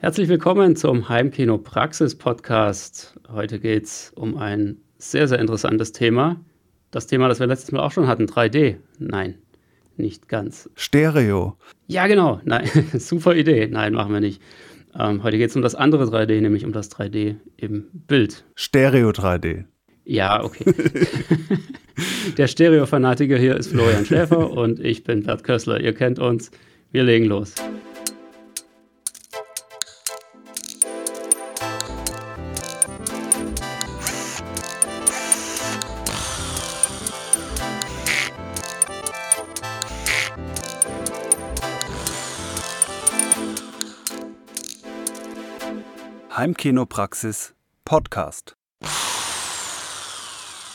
[0.00, 3.18] Herzlich willkommen zum Heimkino Praxis Podcast.
[3.32, 6.38] Heute geht es um ein sehr, sehr interessantes Thema.
[6.92, 8.76] Das Thema, das wir letztes Mal auch schon hatten, 3D.
[9.00, 9.38] Nein,
[9.96, 10.70] nicht ganz.
[10.76, 11.56] Stereo.
[11.88, 12.40] Ja, genau.
[12.44, 13.66] Nein, super Idee.
[13.66, 14.40] Nein, machen wir nicht.
[14.96, 18.44] Ähm, heute geht es um das andere 3D, nämlich um das 3D im Bild.
[18.54, 19.64] Stereo 3D.
[20.04, 20.74] Ja, okay.
[22.36, 25.80] Der Stereo-Fanatiker hier ist Florian Schäfer und ich bin Bert Kössler.
[25.80, 26.52] Ihr kennt uns.
[26.92, 27.56] Wir legen los.
[46.38, 48.56] Heimkinopraxis Podcast.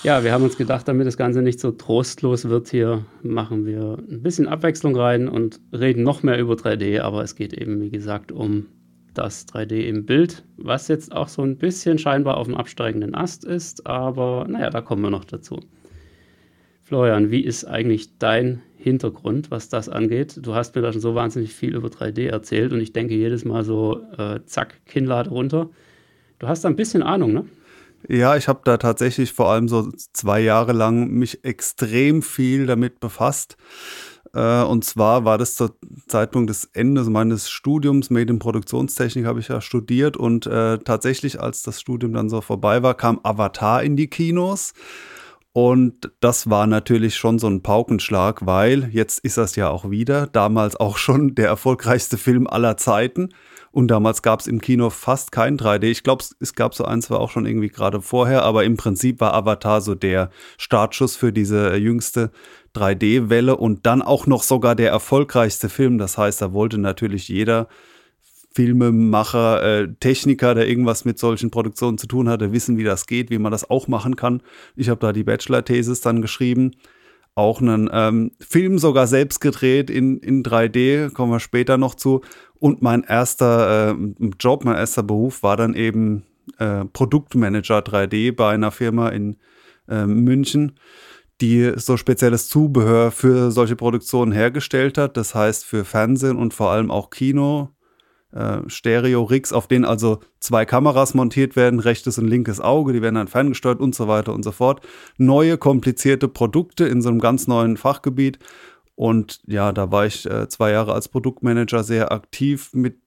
[0.03, 3.97] Ja, wir haben uns gedacht, damit das Ganze nicht so trostlos wird hier, machen wir
[3.97, 7.91] ein bisschen Abwechslung rein und reden noch mehr über 3D, aber es geht eben, wie
[7.91, 8.65] gesagt, um
[9.13, 13.45] das 3D im Bild, was jetzt auch so ein bisschen scheinbar auf dem absteigenden Ast
[13.45, 15.61] ist, aber naja, da kommen wir noch dazu.
[16.83, 20.39] Florian, wie ist eigentlich dein Hintergrund, was das angeht?
[20.41, 23.45] Du hast mir da schon so wahnsinnig viel über 3D erzählt und ich denke jedes
[23.45, 25.69] Mal so, äh, zack, Kinnlade runter.
[26.39, 27.45] Du hast da ein bisschen Ahnung, ne?
[28.09, 32.99] Ja, ich habe da tatsächlich vor allem so zwei Jahre lang mich extrem viel damit
[32.99, 33.55] befasst.
[34.33, 39.61] Äh, und zwar war das zur Zeitpunkt des Endes meines Studiums, Medienproduktionstechnik habe ich ja
[39.61, 44.07] studiert und äh, tatsächlich, als das Studium dann so vorbei war, kam Avatar in die
[44.07, 44.73] Kinos.
[45.55, 50.25] Und das war natürlich schon so ein Paukenschlag, weil jetzt ist das ja auch wieder,
[50.25, 53.29] damals auch schon der erfolgreichste Film aller Zeiten.
[53.71, 55.83] Und damals gab es im Kino fast kein 3D.
[55.85, 59.19] Ich glaube, es gab so eins, war auch schon irgendwie gerade vorher, aber im Prinzip
[59.19, 62.31] war Avatar so der Startschuss für diese jüngste
[62.75, 65.99] 3D-Welle und dann auch noch sogar der erfolgreichste Film.
[65.99, 67.67] Das heißt, da wollte natürlich jeder
[68.53, 73.31] Filmemacher, äh, Techniker, der irgendwas mit solchen Produktionen zu tun hatte, wissen, wie das geht,
[73.31, 74.41] wie man das auch machen kann.
[74.75, 76.71] Ich habe da die Bachelor-Thesis dann geschrieben.
[77.35, 82.21] Auch einen ähm, Film sogar selbst gedreht in, in 3D, kommen wir später noch zu.
[82.59, 86.23] Und mein erster äh, Job, mein erster Beruf war dann eben
[86.59, 89.37] äh, Produktmanager 3D bei einer Firma in
[89.89, 90.73] äh, München,
[91.41, 95.17] die so spezielles Zubehör für solche Produktionen hergestellt hat.
[95.17, 97.69] Das heißt für Fernsehen und vor allem auch Kino
[98.33, 103.15] äh, Stereo-Rigs, auf denen also zwei Kameras montiert werden, rechtes und linkes Auge, die werden
[103.15, 104.81] dann ferngesteuert und so weiter und so fort.
[105.17, 108.39] Neue, komplizierte Produkte in so einem ganz neuen Fachgebiet.
[108.95, 112.97] Und ja, da war ich äh, zwei Jahre als Produktmanager sehr aktiv mit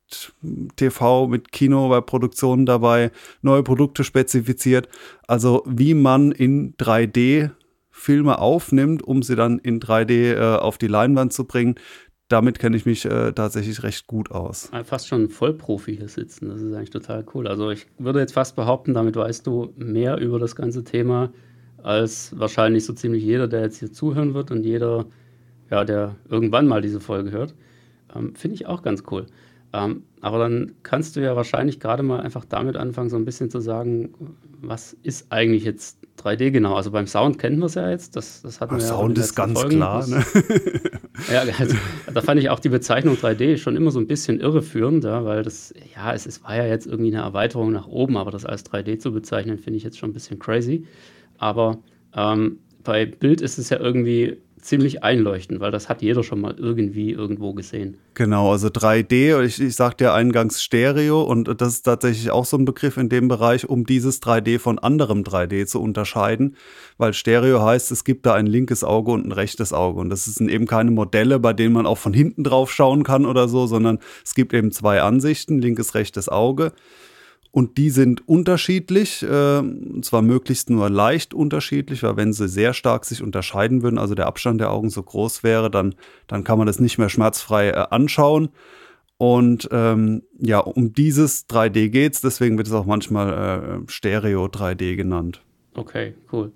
[0.77, 3.11] TV, mit Kino bei Produktionen dabei,
[3.43, 4.89] neue Produkte spezifiziert.
[5.27, 7.51] Also wie man in 3D
[7.91, 11.77] Filme aufnimmt, um sie dann in 3D äh, auf die Leinwand zu bringen
[12.29, 14.71] damit kenne ich mich äh, tatsächlich recht gut aus.
[14.85, 17.47] Fast schon ein Vollprofi hier sitzen, das ist eigentlich total cool.
[17.47, 21.33] Also ich würde jetzt fast behaupten, damit weißt du mehr über das ganze Thema
[21.83, 25.07] als wahrscheinlich so ziemlich jeder, der jetzt hier zuhören wird und jeder,
[25.71, 27.55] ja, der irgendwann mal diese Folge hört.
[28.15, 29.27] Ähm, Finde ich auch ganz cool.
[29.73, 33.51] Ähm, aber dann kannst du ja wahrscheinlich gerade mal einfach damit anfangen, so ein bisschen
[33.51, 34.15] zu sagen,
[34.61, 36.75] was ist eigentlich jetzt 3D genau?
[36.75, 38.17] Also beim Sound kennen wir es ja jetzt.
[38.17, 39.77] Das, das hatten wir Sound ja ist ganz Folgen.
[39.77, 40.07] klar.
[40.07, 40.25] Ne?
[41.33, 41.75] Ja, also,
[42.13, 45.43] da fand ich auch die Bezeichnung 3D schon immer so ein bisschen irreführend, ja, weil
[45.43, 48.67] das, ja, es, es war ja jetzt irgendwie eine Erweiterung nach oben, aber das als
[48.67, 50.87] 3D zu bezeichnen, finde ich jetzt schon ein bisschen crazy.
[51.39, 51.79] Aber
[52.15, 56.55] ähm, bei Bild ist es ja irgendwie ziemlich einleuchtend, weil das hat jeder schon mal
[56.59, 57.99] irgendwie irgendwo gesehen.
[58.15, 62.57] Genau, also 3D, ich, ich sagte ja eingangs Stereo und das ist tatsächlich auch so
[62.57, 66.57] ein Begriff in dem Bereich, um dieses 3D von anderem 3D zu unterscheiden,
[66.99, 70.25] weil Stereo heißt, es gibt da ein linkes Auge und ein rechtes Auge und das
[70.25, 73.67] sind eben keine Modelle, bei denen man auch von hinten drauf schauen kann oder so,
[73.67, 76.73] sondern es gibt eben zwei Ansichten, linkes, rechtes Auge.
[77.57, 79.63] Und die sind unterschiedlich, äh,
[80.03, 84.27] zwar möglichst nur leicht unterschiedlich, weil wenn sie sehr stark sich unterscheiden würden, also der
[84.27, 85.95] Abstand der Augen so groß wäre, dann,
[86.27, 88.51] dann kann man das nicht mehr schmerzfrei äh, anschauen.
[89.17, 94.45] Und ähm, ja, um dieses 3D geht es, deswegen wird es auch manchmal äh, Stereo
[94.49, 95.41] 3D genannt.
[95.73, 96.53] Okay, cool.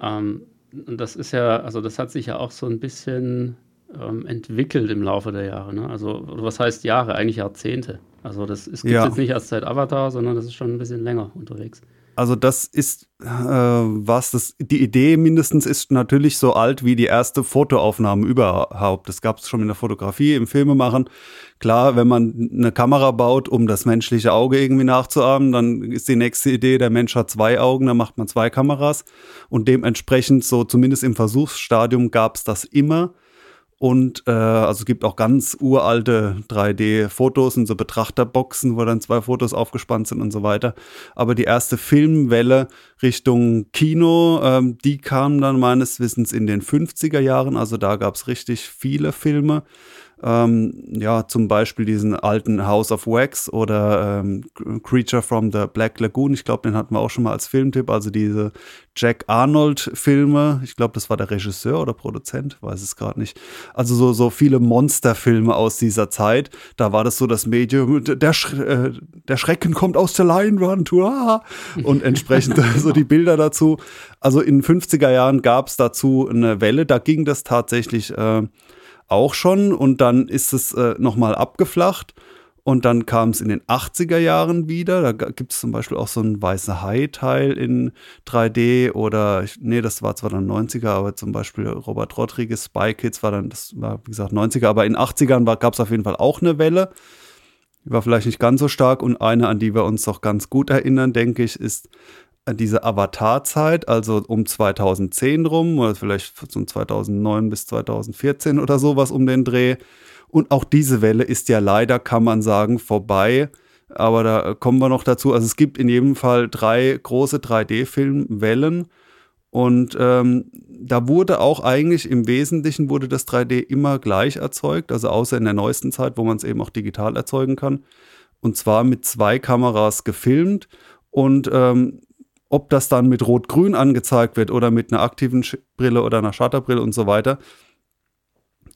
[0.00, 3.56] Ähm, das ist ja, also das hat sich ja auch so ein bisschen
[3.94, 5.74] ähm, entwickelt im Laufe der Jahre.
[5.74, 5.88] Ne?
[5.88, 7.14] Also, was heißt Jahre?
[7.14, 8.00] Eigentlich Jahrzehnte.
[8.22, 9.04] Also, das gibt es ja.
[9.04, 11.82] jetzt nicht erst seit Avatar, sondern das ist schon ein bisschen länger unterwegs.
[12.18, 17.04] Also das ist äh, was, das, die Idee mindestens ist natürlich so alt wie die
[17.04, 19.08] erste Fotoaufnahme überhaupt.
[19.08, 21.08] Das gab es schon in der Fotografie, im Filmemachen.
[21.60, 26.16] Klar, wenn man eine Kamera baut, um das menschliche Auge irgendwie nachzuahmen, dann ist die
[26.16, 29.04] nächste Idee, der Mensch hat zwei Augen, dann macht man zwei Kameras.
[29.48, 33.14] Und dementsprechend, so zumindest im Versuchsstadium, gab es das immer.
[33.78, 39.20] Und äh, also es gibt auch ganz uralte 3D-Fotos und so Betrachterboxen, wo dann zwei
[39.20, 40.74] Fotos aufgespannt sind und so weiter.
[41.14, 42.66] Aber die erste Filmwelle
[43.02, 47.56] Richtung Kino, ähm, die kam dann meines Wissens in den 50er Jahren.
[47.56, 49.62] Also da gab es richtig viele Filme.
[50.22, 54.44] Ähm, ja, zum Beispiel diesen alten House of Wax oder ähm,
[54.82, 56.34] Creature from the Black Lagoon.
[56.34, 57.88] Ich glaube, den hatten wir auch schon mal als Filmtipp.
[57.88, 58.52] Also diese
[58.96, 60.60] Jack Arnold-Filme.
[60.64, 63.38] Ich glaube, das war der Regisseur oder Produzent, weiß es gerade nicht.
[63.74, 66.50] Also so, so viele Monsterfilme aus dieser Zeit.
[66.76, 68.92] Da war das so das Medium, der, Sch äh,
[69.28, 70.92] der Schrecken kommt aus der Leinwand.
[70.92, 71.44] Uah!
[71.84, 73.78] Und entsprechend so die Bilder dazu.
[74.18, 76.84] Also in den 50er Jahren gab es dazu eine Welle.
[76.84, 78.16] Da ging das tatsächlich.
[78.16, 78.42] Äh,
[79.08, 82.14] auch schon und dann ist es äh, nochmal abgeflacht.
[82.68, 85.00] Und dann kam es in den 80er Jahren wieder.
[85.00, 87.92] Da gibt es zum Beispiel auch so ein weiße Hai-Teil in
[88.26, 93.22] 3D oder, nee, das war zwar dann 90er, aber zum Beispiel Robert Rodriguez Spy Kids
[93.22, 96.16] war dann, das war wie gesagt 90er, aber in 80ern gab es auf jeden Fall
[96.16, 96.90] auch eine Welle.
[97.86, 100.50] Die war vielleicht nicht ganz so stark und eine, an die wir uns doch ganz
[100.50, 101.88] gut erinnern, denke ich, ist
[102.54, 109.26] diese Avatar-Zeit, also um 2010 rum oder vielleicht so 2009 bis 2014 oder sowas um
[109.26, 109.76] den Dreh.
[110.28, 113.48] Und auch diese Welle ist ja leider, kann man sagen, vorbei.
[113.88, 115.32] Aber da kommen wir noch dazu.
[115.32, 118.86] Also es gibt in jedem Fall drei große 3D-Filmwellen.
[119.50, 125.08] Und ähm, da wurde auch eigentlich im Wesentlichen wurde das 3D immer gleich erzeugt, also
[125.08, 127.84] außer in der neuesten Zeit, wo man es eben auch digital erzeugen kann.
[128.40, 130.68] Und zwar mit zwei Kameras gefilmt.
[131.10, 132.02] Und ähm,
[132.48, 135.44] ob das dann mit Rot-Grün angezeigt wird oder mit einer aktiven
[135.76, 137.38] Brille oder einer Shutterbrille und so weiter,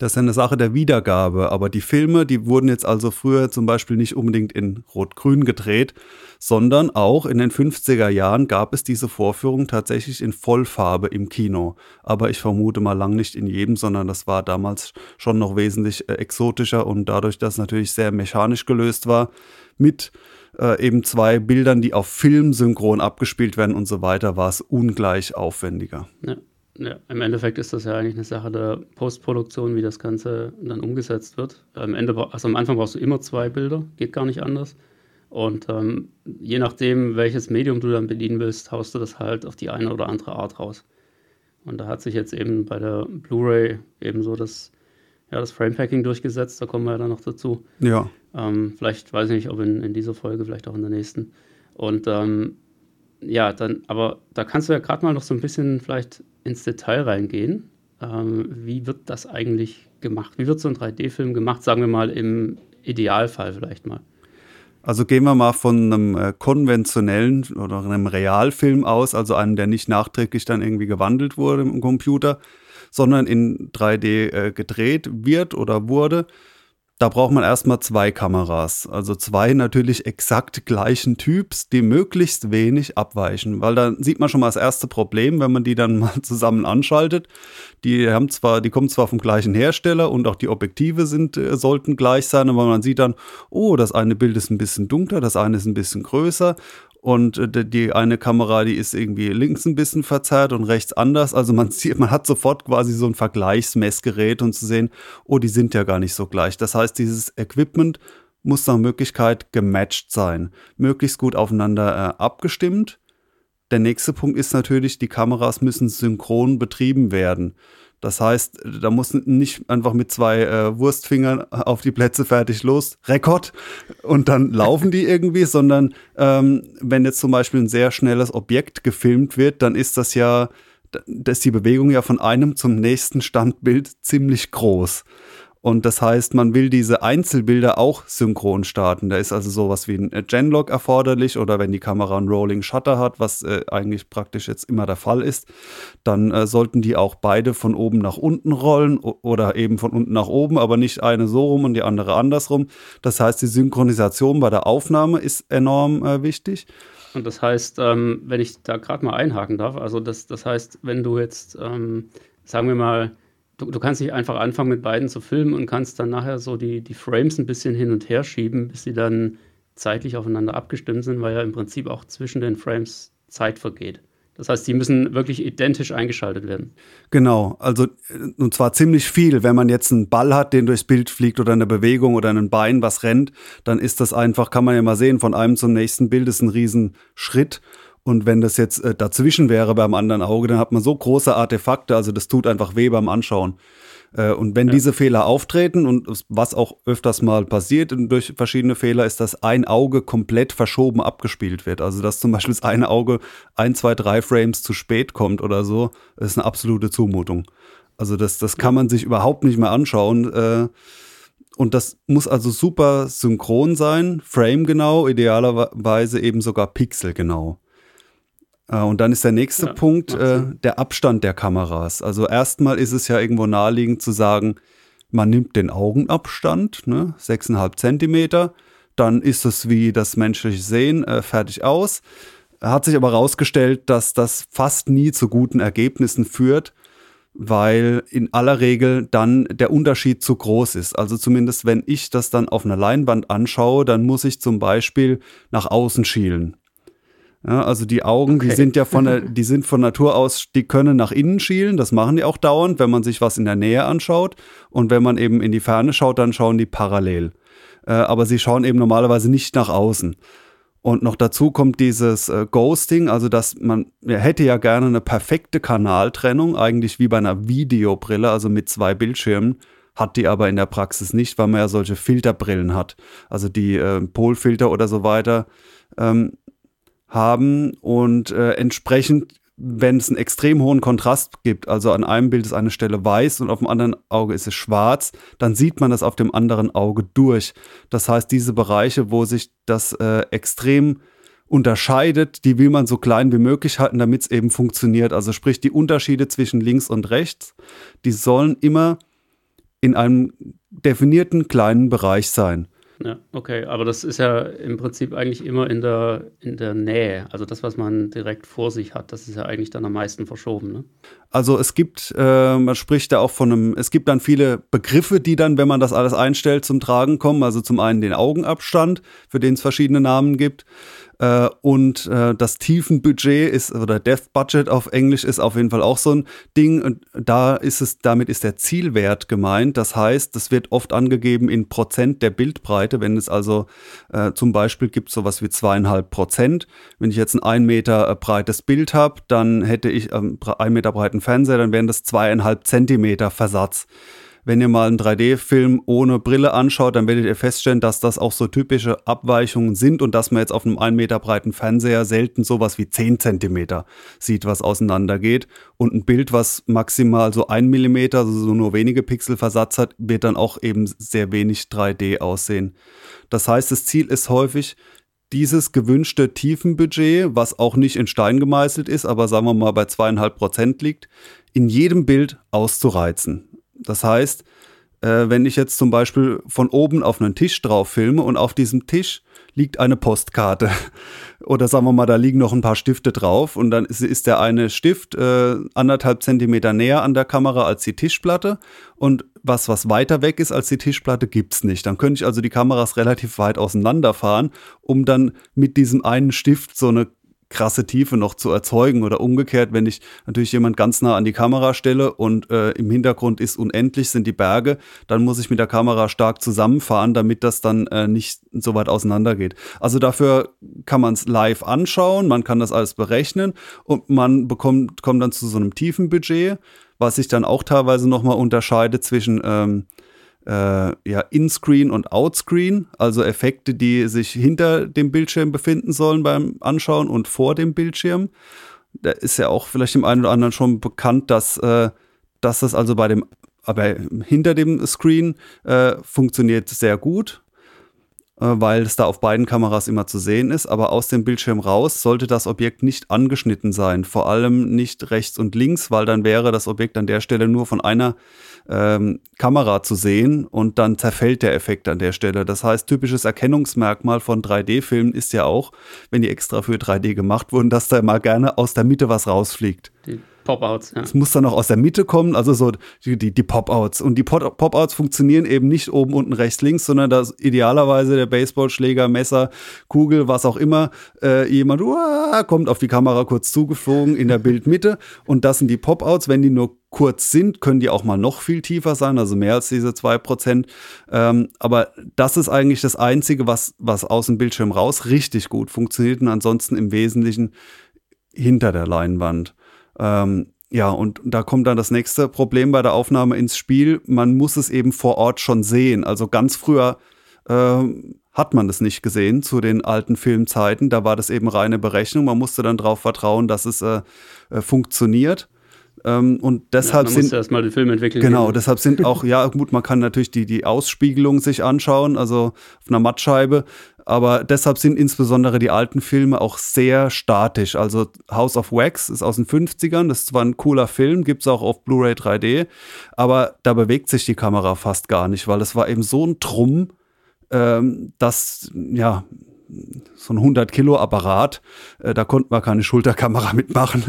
[0.03, 1.53] das ist eine Sache der Wiedergabe.
[1.53, 5.95] Aber die Filme, die wurden jetzt also früher zum Beispiel nicht unbedingt in Rot-Grün gedreht,
[6.41, 11.77] sondern auch in den 50er Jahren gab es diese Vorführung tatsächlich in Vollfarbe im Kino.
[12.03, 16.09] Aber ich vermute mal lang nicht in jedem, sondern das war damals schon noch wesentlich
[16.09, 19.31] äh, exotischer und dadurch, dass es natürlich sehr mechanisch gelöst war,
[19.79, 20.11] mit
[20.58, 24.60] äh, eben zwei Bildern, die auf Film synchron abgespielt werden und so weiter, war es
[24.60, 26.08] ungleich aufwendiger.
[26.26, 26.37] Ja.
[26.78, 30.81] Ja, im Endeffekt ist das ja eigentlich eine Sache der Postproduktion, wie das Ganze dann
[30.81, 31.62] umgesetzt wird.
[31.75, 34.75] Am Ende, also am Anfang brauchst du immer zwei Bilder, geht gar nicht anders.
[35.28, 39.54] Und ähm, je nachdem, welches Medium du dann bedienen willst, haust du das halt auf
[39.54, 40.84] die eine oder andere Art raus.
[41.64, 44.72] Und da hat sich jetzt eben bei der Blu-ray eben so das,
[45.32, 47.64] ja, das Framepacking durchgesetzt, da kommen wir ja dann noch dazu.
[47.81, 48.08] Ja.
[48.34, 51.32] Ähm, vielleicht weiß ich nicht, ob in, in dieser Folge, vielleicht auch in der nächsten.
[51.75, 52.56] Und ähm,
[53.23, 56.64] ja, dann, aber da kannst du ja gerade mal noch so ein bisschen vielleicht ins
[56.64, 57.70] Detail reingehen.
[58.02, 60.34] Ähm, wie wird das eigentlich gemacht?
[60.37, 64.00] Wie wird so ein 3D-Film gemacht, sagen wir mal im Idealfall vielleicht mal?
[64.82, 69.69] Also gehen wir mal von einem äh, konventionellen oder einem Realfilm aus, also einem, der
[69.69, 72.40] nicht nachträglich dann irgendwie gewandelt wurde im Computer,
[72.93, 76.27] sondern in 3D äh, gedreht wird oder wurde.
[76.99, 78.87] Da braucht man erstmal zwei Kameras.
[78.87, 83.61] Also zwei natürlich exakt gleichen Typs, die möglichst wenig abweichen.
[83.61, 86.65] Weil da sieht man schon mal das erste Problem, wenn man die dann mal zusammen
[86.65, 87.27] anschaltet.
[87.83, 91.56] Die haben zwar, die kommen zwar vom gleichen Hersteller und auch die Objektive sind, äh,
[91.56, 93.17] sollten gleich sein, aber man sieht dann,
[93.50, 96.55] oh, das eine Bild ist ein bisschen dunkler, das eine ist ein bisschen größer
[97.02, 101.34] und äh, die eine Kamera, die ist irgendwie links ein bisschen verzerrt und rechts anders.
[101.34, 104.88] Also man sieht, man hat sofort quasi so ein Vergleichsmessgerät und zu sehen,
[105.25, 106.56] oh, die sind ja gar nicht so gleich.
[106.56, 107.99] Das heißt, dieses Equipment
[108.44, 113.00] muss nach Möglichkeit gematcht sein, möglichst gut aufeinander äh, abgestimmt.
[113.73, 117.56] Der nächste Punkt ist natürlich, die Kameras müssen synchron betrieben werden.
[118.02, 122.99] Das heißt, da muss nicht einfach mit zwei äh, Wurstfingern auf die Plätze fertig los,
[123.06, 123.52] Rekord,
[124.02, 128.82] und dann laufen die irgendwie, sondern ähm, wenn jetzt zum Beispiel ein sehr schnelles Objekt
[128.82, 130.49] gefilmt wird, dann ist das ja,
[130.90, 135.04] da ist die Bewegung ja von einem zum nächsten Standbild ziemlich groß.
[135.62, 139.09] Und das heißt, man will diese Einzelbilder auch synchron starten.
[139.09, 142.99] Da ist also sowas wie ein Genlock erforderlich oder wenn die Kamera einen Rolling Shutter
[142.99, 145.47] hat, was äh, eigentlich praktisch jetzt immer der Fall ist,
[146.02, 150.12] dann äh, sollten die auch beide von oben nach unten rollen oder eben von unten
[150.12, 152.66] nach oben, aber nicht eine so rum und die andere andersrum.
[153.00, 156.66] Das heißt, die Synchronisation bei der Aufnahme ist enorm äh, wichtig.
[157.14, 160.81] Und das heißt, ähm, wenn ich da gerade mal einhaken darf, also das, das heißt,
[160.83, 162.09] wenn du jetzt, ähm,
[162.45, 163.12] sagen wir mal,
[163.64, 166.57] du, du kannst nicht einfach anfangen mit beiden zu filmen und kannst dann nachher so
[166.57, 169.38] die, die Frames ein bisschen hin und her schieben, bis sie dann
[169.75, 174.00] zeitlich aufeinander abgestimmt sind, weil ja im Prinzip auch zwischen den Frames Zeit vergeht.
[174.35, 176.73] Das heißt, die müssen wirklich identisch eingeschaltet werden.
[177.11, 177.87] Genau, also
[178.38, 179.42] und zwar ziemlich viel.
[179.42, 182.49] Wenn man jetzt einen Ball hat, den durchs Bild fliegt oder eine Bewegung oder ein
[182.49, 183.33] Bein, was rennt,
[183.64, 186.40] dann ist das einfach, kann man ja mal sehen, von einem zum nächsten Bild ist
[186.40, 187.61] ein Riesenschritt.
[188.04, 191.35] Und wenn das jetzt äh, dazwischen wäre beim anderen Auge, dann hat man so große
[191.35, 193.59] Artefakte, also das tut einfach weh beim Anschauen.
[194.14, 194.75] Äh, und wenn ja.
[194.75, 199.64] diese Fehler auftreten und was auch öfters mal passiert durch verschiedene Fehler, ist, dass ein
[199.64, 201.80] Auge komplett verschoben abgespielt wird.
[201.80, 203.21] Also dass zum Beispiel das eine Auge
[203.54, 207.44] ein, zwei, drei Frames zu spät kommt oder so, ist eine absolute Zumutung.
[207.97, 210.32] Also das, das kann man sich überhaupt nicht mehr anschauen.
[210.32, 210.68] Äh,
[211.56, 217.59] und das muss also super synchron sein, Frame genau, idealerweise eben sogar Pixel genau.
[217.59, 217.62] Äh,
[218.69, 222.00] und dann ist der nächste ja, Punkt äh, der Abstand der Kameras.
[222.00, 224.57] Also erstmal ist es ja irgendwo naheliegend zu sagen,
[225.11, 228.54] man nimmt den Augenabstand, ne, 6,5 Zentimeter,
[228.97, 232.02] dann ist es wie das menschliche Sehen äh, fertig aus.
[232.61, 236.73] Hat sich aber herausgestellt, dass das fast nie zu guten Ergebnissen führt,
[237.35, 240.99] weil in aller Regel dann der Unterschied zu groß ist.
[240.99, 245.19] Also zumindest wenn ich das dann auf einer Leinwand anschaue, dann muss ich zum Beispiel
[245.50, 246.57] nach außen schielen.
[247.46, 248.49] Ja, also die Augen, okay.
[248.49, 251.76] die sind ja von der, die sind von Natur aus, die können nach innen schielen,
[251.76, 254.37] das machen die auch dauernd, wenn man sich was in der Nähe anschaut.
[254.70, 257.32] Und wenn man eben in die Ferne schaut, dann schauen die parallel.
[257.87, 260.16] Äh, aber sie schauen eben normalerweise nicht nach außen.
[260.82, 265.00] Und noch dazu kommt dieses äh, Ghosting, also dass man ja, hätte ja gerne eine
[265.00, 269.58] perfekte Kanaltrennung, eigentlich wie bei einer Videobrille, also mit zwei Bildschirmen,
[269.94, 272.96] hat die aber in der Praxis nicht, weil man ja solche Filterbrillen hat.
[273.30, 275.46] Also die äh, Polfilter oder so weiter.
[275.99, 276.32] Ähm,
[277.12, 282.47] haben und äh, entsprechend, wenn es einen extrem hohen Kontrast gibt, also an einem Bild
[282.47, 285.90] ist eine Stelle weiß und auf dem anderen Auge ist es schwarz, dann sieht man
[285.90, 287.52] das auf dem anderen Auge durch.
[287.90, 291.00] Das heißt, diese Bereiche, wo sich das äh, extrem
[291.47, 295.12] unterscheidet, die will man so klein wie möglich halten, damit es eben funktioniert.
[295.12, 297.54] Also sprich, die Unterschiede zwischen links und rechts,
[298.07, 298.99] die sollen immer
[299.83, 300.33] in einem
[300.71, 302.69] definierten kleinen Bereich sein.
[303.04, 307.26] Ja, okay, aber das ist ja im Prinzip eigentlich immer in der, in der Nähe.
[307.30, 310.26] Also das, was man direkt vor sich hat, das ist ja eigentlich dann am meisten
[310.26, 310.73] verschoben.
[310.73, 310.85] Ne?
[311.30, 315.21] Also es gibt, äh, man spricht da auch von einem, es gibt dann viele Begriffe,
[315.21, 317.42] die dann, wenn man das alles einstellt, zum Tragen kommen.
[317.42, 320.64] Also zum einen den Augenabstand, für den es verschiedene Namen gibt.
[321.23, 325.83] Äh, und äh, das Tiefenbudget ist, oder Death Budget auf Englisch ist auf jeden Fall
[325.83, 326.26] auch so ein
[326.57, 326.83] Ding.
[326.83, 329.76] Und da ist es, damit ist der Zielwert gemeint.
[329.79, 333.00] Das heißt, das wird oft angegeben in Prozent der Bildbreite.
[333.00, 333.67] Wenn es also
[334.12, 336.67] äh, zum Beispiel gibt sowas wie zweieinhalb Prozent.
[336.99, 340.73] Wenn ich jetzt ein ein Meter äh, breites Bild habe, dann hätte ich ähm, ein
[340.73, 343.87] Meter breiten Fernseher, dann wären das zweieinhalb Zentimeter Versatz
[344.44, 348.32] wenn ihr mal einen 3D-Film ohne Brille anschaut, dann werdet ihr feststellen, dass das auch
[348.32, 352.42] so typische Abweichungen sind und dass man jetzt auf einem 1 Meter breiten Fernseher selten
[352.42, 353.87] sowas wie 10 Zentimeter
[354.18, 355.46] sieht, was auseinandergeht.
[355.76, 359.94] Und ein Bild, was maximal so 1 Millimeter, also so nur wenige Pixel Versatz hat,
[359.99, 362.75] wird dann auch eben sehr wenig 3D aussehen.
[363.30, 364.76] Das heißt, das Ziel ist häufig,
[365.32, 369.87] dieses gewünschte Tiefenbudget, was auch nicht in Stein gemeißelt ist, aber sagen wir mal bei
[369.87, 371.08] zweieinhalb Prozent liegt,
[371.54, 373.49] in jedem Bild auszureizen.
[373.85, 374.45] Das heißt,
[375.03, 378.55] äh, wenn ich jetzt zum Beispiel von oben auf einen Tisch drauf filme und auf
[378.55, 379.23] diesem Tisch
[379.55, 380.71] liegt eine Postkarte
[381.45, 384.27] oder sagen wir mal, da liegen noch ein paar Stifte drauf und dann ist, ist
[384.27, 388.59] der eine Stift äh, anderthalb Zentimeter näher an der Kamera als die Tischplatte
[388.97, 391.85] und was, was weiter weg ist als die Tischplatte, gibt's nicht.
[391.85, 396.77] Dann könnte ich also die Kameras relativ weit auseinanderfahren, um dann mit diesem einen Stift
[396.77, 397.09] so eine
[397.52, 401.32] krasse Tiefe noch zu erzeugen oder umgekehrt, wenn ich natürlich jemand ganz nah an die
[401.32, 405.59] Kamera stelle und äh, im Hintergrund ist unendlich, sind die Berge, dann muss ich mit
[405.59, 409.54] der Kamera stark zusammenfahren, damit das dann äh, nicht so weit auseinander geht.
[409.78, 410.50] Also dafür
[410.87, 413.52] kann man es live anschauen, man kann das alles berechnen
[413.85, 416.59] und man bekommt, kommt dann zu so einem tiefen Budget,
[416.99, 419.87] was sich dann auch teilweise nochmal unterscheidet zwischen ähm,
[420.46, 426.56] äh, ja, In-Screen und Outscreen, also Effekte, die sich hinter dem Bildschirm befinden sollen beim
[426.61, 428.30] Anschauen und vor dem Bildschirm.
[428.94, 431.90] Da ist ja auch vielleicht dem einen oder anderen schon bekannt, dass, äh,
[432.40, 433.25] dass das also bei dem,
[433.64, 437.51] aber hinter dem Screen äh, funktioniert sehr gut, äh,
[438.44, 440.66] weil es da auf beiden Kameras immer zu sehen ist.
[440.66, 445.38] Aber aus dem Bildschirm raus sollte das Objekt nicht angeschnitten sein, vor allem nicht rechts
[445.38, 448.16] und links, weil dann wäre das Objekt an der Stelle nur von einer
[448.68, 452.44] ähm, Kamera zu sehen und dann zerfällt der Effekt an der Stelle.
[452.44, 455.72] Das heißt, typisches Erkennungsmerkmal von 3D-Filmen ist ja auch,
[456.11, 459.26] wenn die extra für 3D gemacht wurden, dass da mal gerne aus der Mitte was
[459.26, 459.92] rausfliegt.
[460.06, 460.92] Die Pop-outs.
[460.92, 462.72] Es muss dann auch aus der Mitte kommen, also so
[463.04, 464.00] die, die, die Pop-outs.
[464.00, 469.08] Und die Pop-outs funktionieren eben nicht oben, unten, rechts, links, sondern dass idealerweise der Baseballschläger,
[469.08, 469.50] Messer,
[469.88, 470.90] Kugel, was auch immer,
[471.22, 474.99] äh, jemand uah, kommt auf die Kamera kurz zugeflogen in der Bildmitte.
[475.26, 476.28] Und das sind die Pop-outs.
[476.28, 479.54] Wenn die nur kurz sind, können die auch mal noch viel tiefer sein, also mehr
[479.54, 480.66] als diese 2%.
[481.11, 485.70] Ähm, aber das ist eigentlich das Einzige, was, was aus dem Bildschirm raus richtig gut
[485.70, 487.54] funktioniert und ansonsten im Wesentlichen
[488.34, 489.54] hinter der Leinwand.
[489.99, 494.00] Ähm, ja, und da kommt dann das nächste Problem bei der Aufnahme ins Spiel.
[494.06, 496.02] Man muss es eben vor Ort schon sehen.
[496.02, 496.96] Also ganz früher
[497.46, 497.82] äh,
[498.32, 500.88] hat man es nicht gesehen zu den alten Filmzeiten.
[500.88, 502.25] Da war das eben reine Berechnung.
[502.25, 504.00] Man musste dann darauf vertrauen, dass es äh,
[504.49, 505.50] äh, funktioniert.
[506.04, 508.22] Ähm, und deshalb ja, sind erstmal den Film entwickeln.
[508.22, 508.54] Genau, gehen.
[508.54, 512.88] deshalb sind auch ja gut, man kann natürlich die die Ausspiegelung sich anschauen, also auf
[512.88, 513.64] einer Mattscheibe,
[514.04, 517.76] aber deshalb sind insbesondere die alten Filme auch sehr statisch.
[517.76, 521.42] Also House of Wax ist aus den 50ern, das ist zwar ein cooler Film, gibt
[521.42, 522.66] es auch auf Blu-ray 3D,
[523.16, 526.40] aber da bewegt sich die Kamera fast gar nicht, weil es war eben so ein
[526.40, 526.88] Trumm,
[527.50, 529.25] ähm, dass ja
[530.14, 531.62] so ein 100 Kilo Apparat,
[531.99, 534.05] äh, da konnte man keine Schulterkamera mitmachen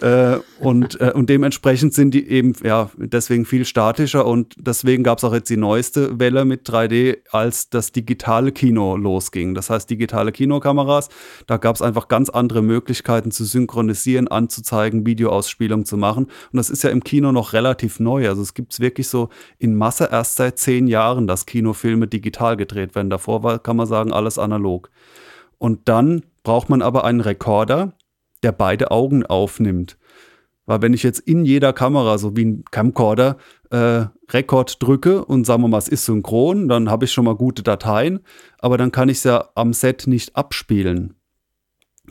[0.00, 5.18] äh, und, äh, und dementsprechend sind die eben ja deswegen viel statischer und deswegen gab
[5.18, 9.54] es auch jetzt die neueste Welle mit 3D, als das digitale Kino losging.
[9.54, 11.08] Das heißt digitale Kinokameras,
[11.46, 16.70] da gab es einfach ganz andere Möglichkeiten zu synchronisieren, anzuzeigen, Videoausspielung zu machen und das
[16.70, 18.28] ist ja im Kino noch relativ neu.
[18.28, 19.28] Also es gibt es wirklich so
[19.58, 23.10] in Masse erst seit zehn Jahren, dass Kinofilme digital gedreht werden.
[23.10, 24.90] Davor war, kann man sagen, alles analog.
[25.62, 27.92] Und dann braucht man aber einen Rekorder,
[28.42, 29.96] der beide Augen aufnimmt.
[30.66, 33.36] Weil wenn ich jetzt in jeder Kamera, so wie ein Camcorder,
[33.70, 37.36] äh, Rekord drücke und sagen wir mal, es ist synchron, dann habe ich schon mal
[37.36, 38.24] gute Dateien,
[38.58, 41.14] aber dann kann ich es ja am Set nicht abspielen.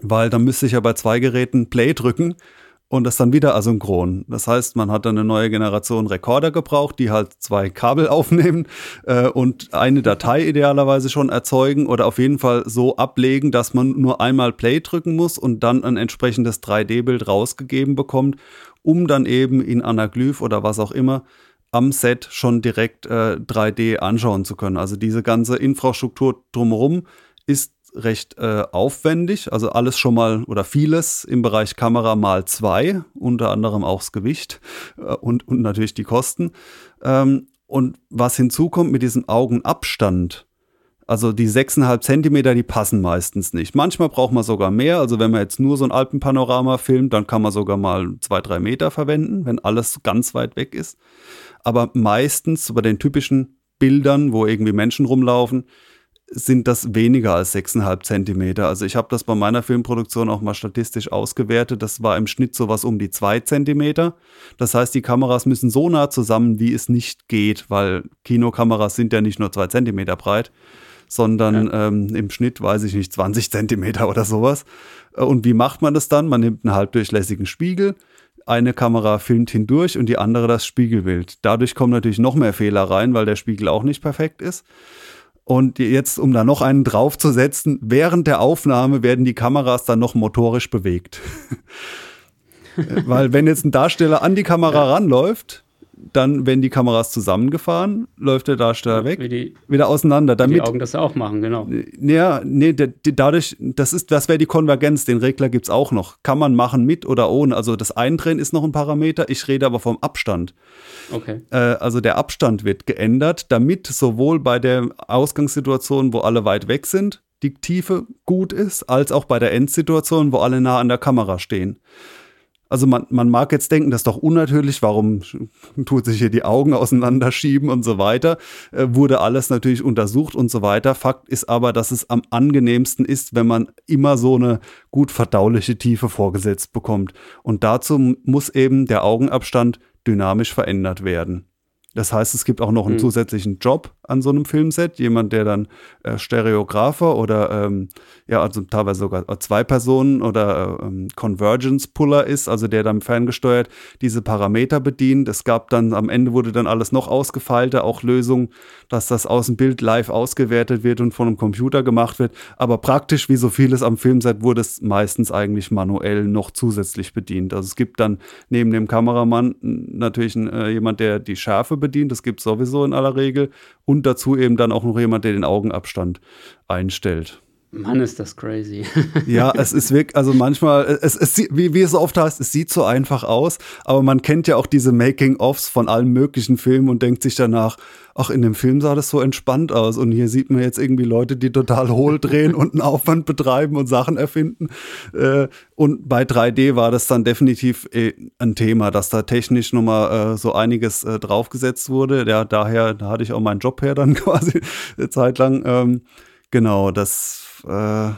[0.01, 2.35] Weil dann müsste ich ja bei zwei Geräten Play drücken
[2.91, 4.25] und das dann wieder asynchron.
[4.27, 8.67] Das heißt, man hat dann eine neue Generation Rekorder gebraucht, die halt zwei Kabel aufnehmen
[9.05, 13.91] äh, und eine Datei idealerweise schon erzeugen oder auf jeden Fall so ablegen, dass man
[13.91, 18.35] nur einmal Play drücken muss und dann ein entsprechendes 3D-Bild rausgegeben bekommt,
[18.81, 21.23] um dann eben in Anaglyph oder was auch immer
[21.71, 24.75] am Set schon direkt äh, 3D anschauen zu können.
[24.75, 27.03] Also diese ganze Infrastruktur drumherum
[27.47, 33.01] ist recht äh, aufwendig, also alles schon mal oder vieles im Bereich Kamera mal zwei,
[33.13, 34.61] unter anderem auch das Gewicht
[34.97, 36.51] äh, und, und natürlich die Kosten.
[37.03, 40.45] Ähm, und was hinzukommt mit diesem Augenabstand,
[41.07, 43.75] also die 6,5 Zentimeter, die passen meistens nicht.
[43.75, 44.99] Manchmal braucht man sogar mehr.
[44.99, 48.39] Also wenn man jetzt nur so ein Alpenpanorama filmt, dann kann man sogar mal zwei,
[48.39, 50.97] drei Meter verwenden, wenn alles ganz weit weg ist.
[51.63, 55.65] Aber meistens bei den typischen Bildern, wo irgendwie Menschen rumlaufen,
[56.33, 58.67] sind das weniger als 6,5 Zentimeter.
[58.67, 61.81] Also ich habe das bei meiner Filmproduktion auch mal statistisch ausgewertet.
[61.81, 64.15] Das war im Schnitt sowas um die 2 Zentimeter.
[64.57, 69.11] Das heißt, die Kameras müssen so nah zusammen, wie es nicht geht, weil Kinokameras sind
[69.11, 70.53] ja nicht nur 2 Zentimeter breit,
[71.09, 71.87] sondern ja.
[71.87, 74.63] ähm, im Schnitt, weiß ich nicht, 20 Zentimeter oder sowas.
[75.17, 76.29] Äh, und wie macht man das dann?
[76.29, 77.95] Man nimmt einen halbdurchlässigen Spiegel,
[78.45, 81.43] eine Kamera filmt hindurch und die andere das Spiegelbild.
[81.43, 84.65] Dadurch kommen natürlich noch mehr Fehler rein, weil der Spiegel auch nicht perfekt ist.
[85.43, 90.15] Und jetzt, um da noch einen draufzusetzen, während der Aufnahme werden die Kameras dann noch
[90.15, 91.19] motorisch bewegt.
[92.75, 94.93] Weil wenn jetzt ein Darsteller an die Kamera ja.
[94.93, 95.63] ranläuft,
[96.13, 100.35] dann werden die Kameras zusammengefahren, läuft der Darsteller weg, die, wieder auseinander.
[100.35, 101.67] Damit, die Augen das auch machen, genau.
[101.99, 106.17] Ja, nee, dadurch, das ist, das wäre die Konvergenz, den Regler gibt es auch noch.
[106.23, 107.55] Kann man machen mit oder ohne.
[107.55, 110.53] Also das Eindrehen ist noch ein Parameter, ich rede aber vom Abstand.
[111.11, 111.41] Okay.
[111.51, 116.85] Äh, also der Abstand wird geändert, damit sowohl bei der Ausgangssituation, wo alle weit weg
[116.85, 120.97] sind, die Tiefe gut ist, als auch bei der Endsituation, wo alle nah an der
[120.97, 121.79] Kamera stehen.
[122.71, 125.19] Also man, man mag jetzt denken, das ist doch unnatürlich, warum
[125.85, 128.37] tut sich hier die Augen auseinanderschieben und so weiter.
[128.71, 130.95] Äh, wurde alles natürlich untersucht und so weiter.
[130.95, 135.77] Fakt ist aber, dass es am angenehmsten ist, wenn man immer so eine gut verdauliche
[135.77, 137.11] Tiefe vorgesetzt bekommt.
[137.43, 141.47] Und dazu muss eben der Augenabstand dynamisch verändert werden.
[141.93, 142.99] Das heißt, es gibt auch noch einen mhm.
[142.99, 144.99] zusätzlichen Job an so einem Filmset.
[144.99, 145.67] Jemand, der dann
[146.03, 147.89] äh, Stereografer oder ähm,
[148.27, 153.69] ja, also teilweise sogar zwei Personen oder äh, ähm, Convergence-Puller ist, also der dann ferngesteuert
[154.01, 155.27] diese Parameter bedient.
[155.27, 158.49] Es gab dann, am Ende wurde dann alles noch ausgefeilter, auch Lösungen,
[158.89, 162.33] dass das aus dem Bild live ausgewertet wird und von einem Computer gemacht wird.
[162.57, 167.53] Aber praktisch, wie so vieles am Filmset, wurde es meistens eigentlich manuell noch zusätzlich bedient.
[167.53, 168.19] Also es gibt dann
[168.49, 172.11] neben dem Kameramann natürlich äh, jemand, der die Schärfe bedient.
[172.11, 173.49] Das gibt es sowieso in aller Regel.
[173.85, 176.21] Und dazu eben dann auch noch jemand, der den Augenabstand
[176.67, 177.41] einstellt.
[177.73, 178.85] Mann, ist das crazy.
[179.27, 182.51] ja, es ist wirklich, also manchmal, es, es, wie, wie es so oft heißt, es
[182.51, 186.89] sieht so einfach aus, aber man kennt ja auch diese Making-ofs von allen möglichen Filmen
[186.89, 187.77] und denkt sich danach,
[188.13, 191.05] ach, in dem Film sah das so entspannt aus und hier sieht man jetzt irgendwie
[191.05, 194.67] Leute, die total hohl drehen und einen Aufwand betreiben und Sachen erfinden.
[195.13, 200.33] Äh, und bei 3D war das dann definitiv äh, ein Thema, dass da technisch nochmal
[200.33, 202.25] äh, so einiges draufgesetzt wurde.
[202.27, 204.59] Ja, daher, da hatte ich auch meinen Job her dann quasi
[204.97, 205.63] eine Zeit lang.
[205.65, 206.01] Ähm,
[206.51, 208.11] genau, das äh,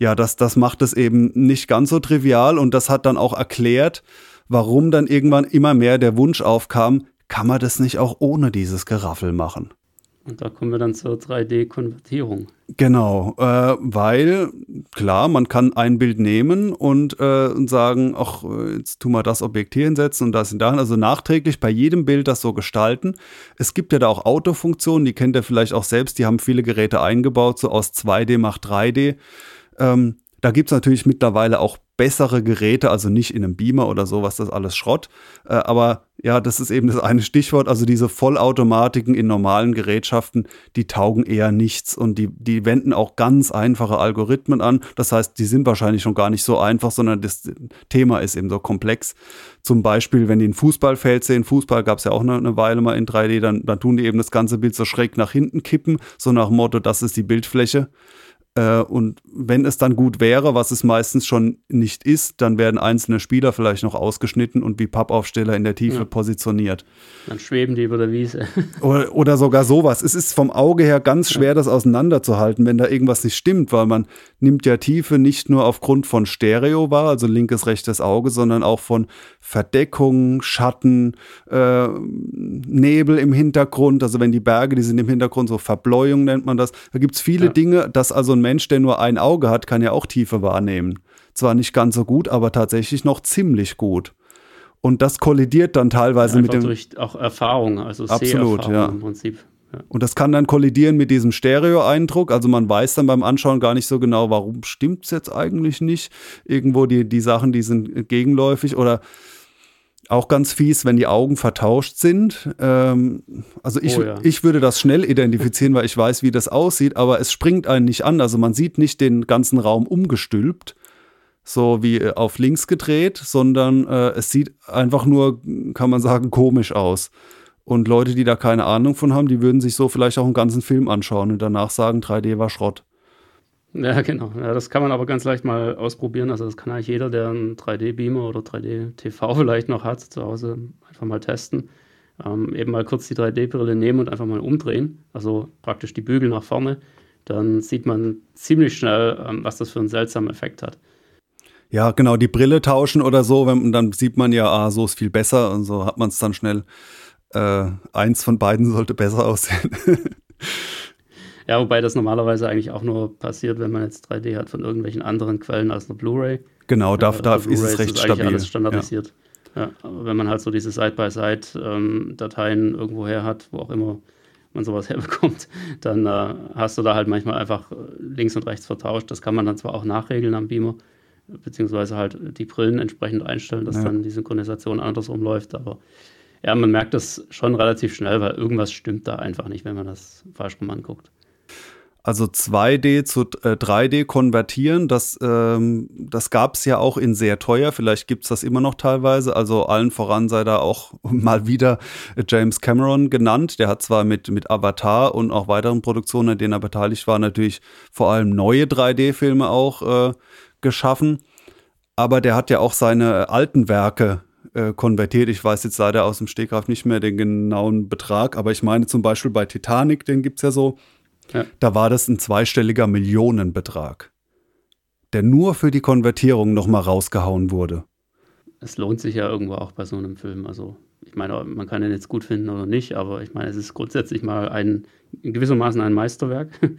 [0.00, 3.36] ja, das, das macht es eben nicht ganz so trivial und das hat dann auch
[3.36, 4.02] erklärt,
[4.48, 8.86] warum dann irgendwann immer mehr der Wunsch aufkam, kann man das nicht auch ohne dieses
[8.86, 9.74] Geraffel machen?
[10.28, 12.48] Und da kommen wir dann zur 3D-Konvertierung.
[12.76, 14.50] Genau, äh, weil
[14.94, 18.44] klar, man kann ein Bild nehmen und, äh, und sagen, ach,
[18.76, 20.70] jetzt tun wir das Objekt hier hinsetzen und das in da.
[20.72, 23.14] Also nachträglich bei jedem Bild das so gestalten.
[23.56, 26.62] Es gibt ja da auch Autofunktionen, die kennt ihr vielleicht auch selbst, die haben viele
[26.62, 29.16] Geräte eingebaut, so aus 2D macht 3D.
[29.78, 34.06] Ähm, da gibt es natürlich mittlerweile auch bessere Geräte, also nicht in einem Beamer oder
[34.06, 35.08] sowas, das ist alles Schrott.
[35.44, 37.68] Äh, aber ja, das ist eben das eine Stichwort.
[37.68, 40.46] Also diese Vollautomatiken in normalen Gerätschaften,
[40.76, 44.80] die taugen eher nichts und die, die wenden auch ganz einfache Algorithmen an.
[44.94, 47.50] Das heißt, die sind wahrscheinlich schon gar nicht so einfach, sondern das
[47.88, 49.16] Thema ist eben so komplex.
[49.62, 52.80] Zum Beispiel, wenn die ein Fußballfeld sehen, Fußball gab es ja auch eine, eine, Weile
[52.80, 55.64] mal in 3D, dann, dann tun die eben das ganze Bild so schräg nach hinten
[55.64, 57.90] kippen, so nach dem Motto, das ist die Bildfläche.
[58.58, 62.78] Äh, und wenn es dann gut wäre, was es meistens schon nicht ist, dann werden
[62.78, 66.04] einzelne Spieler vielleicht noch ausgeschnitten und wie Pappaufsteller in der Tiefe ja.
[66.04, 66.84] positioniert.
[67.28, 68.48] Dann schweben die über der Wiese.
[68.80, 70.02] Oder, oder, sogar sowas.
[70.02, 71.54] Es ist vom Auge her ganz schwer, ja.
[71.54, 74.06] das auseinanderzuhalten, wenn da irgendwas nicht stimmt, weil man
[74.40, 78.80] nimmt ja Tiefe nicht nur aufgrund von Stereo wahr, also linkes, rechtes Auge, sondern auch
[78.80, 79.06] von
[79.40, 81.16] Verdeckung, Schatten,
[81.50, 84.02] äh, Nebel im Hintergrund.
[84.02, 86.72] Also wenn die Berge, die sind im Hintergrund so Verbläuung nennt man das.
[86.92, 87.52] Da gibt es viele ja.
[87.52, 91.00] Dinge, dass also ein Mensch, der nur ein Auge hat, kann ja auch Tiefe wahrnehmen.
[91.34, 94.14] Zwar nicht ganz so gut, aber tatsächlich noch ziemlich gut.
[94.80, 96.62] Und das kollidiert dann teilweise ja, mit dem.
[96.62, 98.86] durch auch Erfahrung, also Absolut, ja.
[98.86, 99.38] im Prinzip.
[99.74, 99.80] Ja.
[99.88, 102.32] Und das kann dann kollidieren mit diesem Stereo-Eindruck.
[102.32, 105.82] Also man weiß dann beim Anschauen gar nicht so genau, warum stimmt es jetzt eigentlich
[105.82, 106.10] nicht.
[106.46, 109.02] Irgendwo die, die Sachen, die sind gegenläufig oder
[110.08, 112.50] auch ganz fies, wenn die Augen vertauscht sind.
[112.58, 113.22] Ähm,
[113.62, 114.14] also ich, oh ja.
[114.22, 117.84] ich würde das schnell identifizieren, weil ich weiß, wie das aussieht, aber es springt einen
[117.84, 118.20] nicht an.
[118.20, 120.74] Also man sieht nicht den ganzen Raum umgestülpt,
[121.44, 125.42] so wie äh, auf links gedreht, sondern äh, es sieht einfach nur,
[125.74, 127.10] kann man sagen, komisch aus.
[127.64, 130.32] Und Leute, die da keine Ahnung von haben, die würden sich so vielleicht auch einen
[130.32, 132.82] ganzen Film anschauen und danach sagen, 3D war Schrott.
[133.82, 134.32] Ja, genau.
[134.36, 136.30] Ja, das kann man aber ganz leicht mal ausprobieren.
[136.30, 140.58] Also das kann eigentlich jeder, der einen 3D-Beamer oder 3D-TV vielleicht noch hat, zu Hause
[140.88, 141.68] einfach mal testen.
[142.24, 145.04] Ähm, eben mal kurz die 3D-Brille nehmen und einfach mal umdrehen.
[145.12, 146.78] Also praktisch die Bügel nach vorne.
[147.24, 150.78] Dann sieht man ziemlich schnell, ähm, was das für einen seltsamen Effekt hat.
[151.70, 154.98] Ja, genau, die Brille tauschen oder so, wenn, dann sieht man ja, ah, so ist
[154.98, 156.64] viel besser und so hat man es dann schnell.
[157.30, 159.70] Äh, eins von beiden sollte besser aussehen.
[161.48, 165.00] Ja, wobei das normalerweise eigentlich auch nur passiert, wenn man jetzt 3D hat von irgendwelchen
[165.00, 166.40] anderen Quellen als eine Blu-ray.
[166.66, 168.26] Genau, da, da ist es recht ist stabil.
[168.26, 169.14] alles standardisiert.
[169.56, 169.62] Ja.
[169.62, 169.70] ja.
[169.82, 173.98] aber wenn man halt so diese Side-by-Side-Dateien ähm, irgendwo hat, wo auch immer
[174.52, 175.48] man sowas herbekommt,
[175.80, 179.10] dann äh, hast du da halt manchmal einfach links und rechts vertauscht.
[179.10, 180.74] Das kann man dann zwar auch nachregeln am Beamer,
[181.28, 183.84] beziehungsweise halt die Brillen entsprechend einstellen, dass ja.
[183.84, 185.78] dann die Synchronisation andersrum läuft, aber
[186.44, 189.86] ja, man merkt das schon relativ schnell, weil irgendwas stimmt da einfach nicht, wenn man
[189.86, 191.10] das falsch rum anguckt.
[192.08, 197.38] Also 2D zu äh, 3D konvertieren, das, ähm, das gab es ja auch in sehr
[197.38, 197.70] teuer.
[197.70, 199.36] Vielleicht gibt es das immer noch teilweise.
[199.36, 201.76] Also allen voran sei da auch mal wieder
[202.26, 203.58] James Cameron genannt.
[203.58, 207.18] Der hat zwar mit, mit Avatar und auch weiteren Produktionen, an denen er beteiligt war,
[207.18, 207.60] natürlich
[207.92, 210.14] vor allem neue 3D-Filme auch äh,
[210.62, 211.18] geschaffen.
[211.94, 214.22] Aber der hat ja auch seine alten Werke
[214.54, 215.28] äh, konvertiert.
[215.28, 218.86] Ich weiß jetzt leider aus dem Stegreif nicht mehr den genauen Betrag, aber ich meine
[218.86, 220.78] zum Beispiel bei Titanic, den gibt es ja so
[221.32, 221.44] ja.
[221.60, 224.12] Da war das ein zweistelliger Millionenbetrag,
[225.12, 227.84] der nur für die Konvertierung nochmal rausgehauen wurde.
[228.60, 230.46] Es lohnt sich ja irgendwo auch bei so einem Film.
[230.46, 233.56] Also, ich meine, man kann den jetzt gut finden oder nicht, aber ich meine, es
[233.56, 234.86] ist grundsätzlich mal ein,
[235.22, 236.48] in gewissermaßen ein Meisterwerk.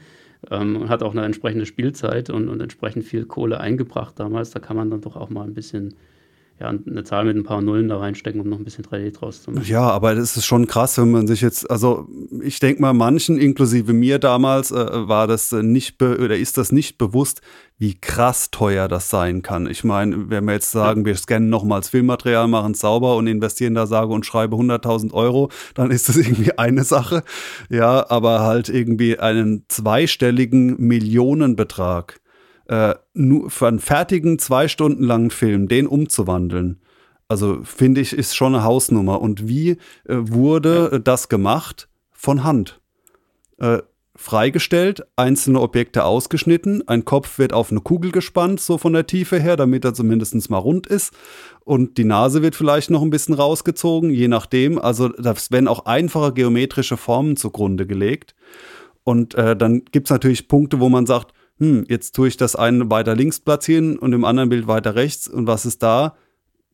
[0.49, 4.51] ähm, und hat auch eine entsprechende Spielzeit und, und entsprechend viel Kohle eingebracht damals.
[4.51, 5.95] Da kann man dann doch auch mal ein bisschen
[6.59, 9.43] ja, eine Zahl mit ein paar Nullen da reinstecken, um noch ein bisschen 3D draus
[9.43, 9.65] zu machen.
[9.65, 12.09] Ja, aber das ist schon krass, wenn man sich jetzt, also
[12.41, 16.97] ich denke mal, manchen, inklusive mir damals, äh, war das nicht oder ist das nicht
[16.97, 17.41] bewusst,
[17.77, 19.67] wie krass teuer das sein kann.
[19.67, 23.73] Ich meine, wenn wir jetzt sagen, wir scannen nochmals Filmmaterial, machen es sauber und investieren
[23.73, 27.23] da sage und schreibe 100.000 Euro, dann ist das irgendwie eine Sache.
[27.69, 32.19] Ja, aber halt irgendwie einen zweistelligen Millionenbetrag
[32.69, 36.79] äh, nur für einen fertigen, zwei Stunden langen Film, den umzuwandeln,
[37.29, 39.21] also finde ich, ist schon eine Hausnummer.
[39.21, 39.77] Und wie äh,
[40.07, 40.99] wurde ja.
[40.99, 41.87] das gemacht?
[42.11, 42.81] Von Hand.
[43.59, 43.77] Äh,
[44.15, 49.39] freigestellt, einzelne Objekte ausgeschnitten, ein Kopf wird auf eine Kugel gespannt, so von der Tiefe
[49.39, 51.13] her, damit er zumindest mal rund ist.
[51.63, 54.77] Und die Nase wird vielleicht noch ein bisschen rausgezogen, je nachdem.
[54.77, 58.35] Also das werden auch einfache geometrische Formen zugrunde gelegt.
[59.05, 62.55] Und äh, dann gibt es natürlich Punkte, wo man sagt, hm, jetzt tue ich das
[62.55, 66.15] eine weiter links platzieren und im anderen Bild weiter rechts und was ist da?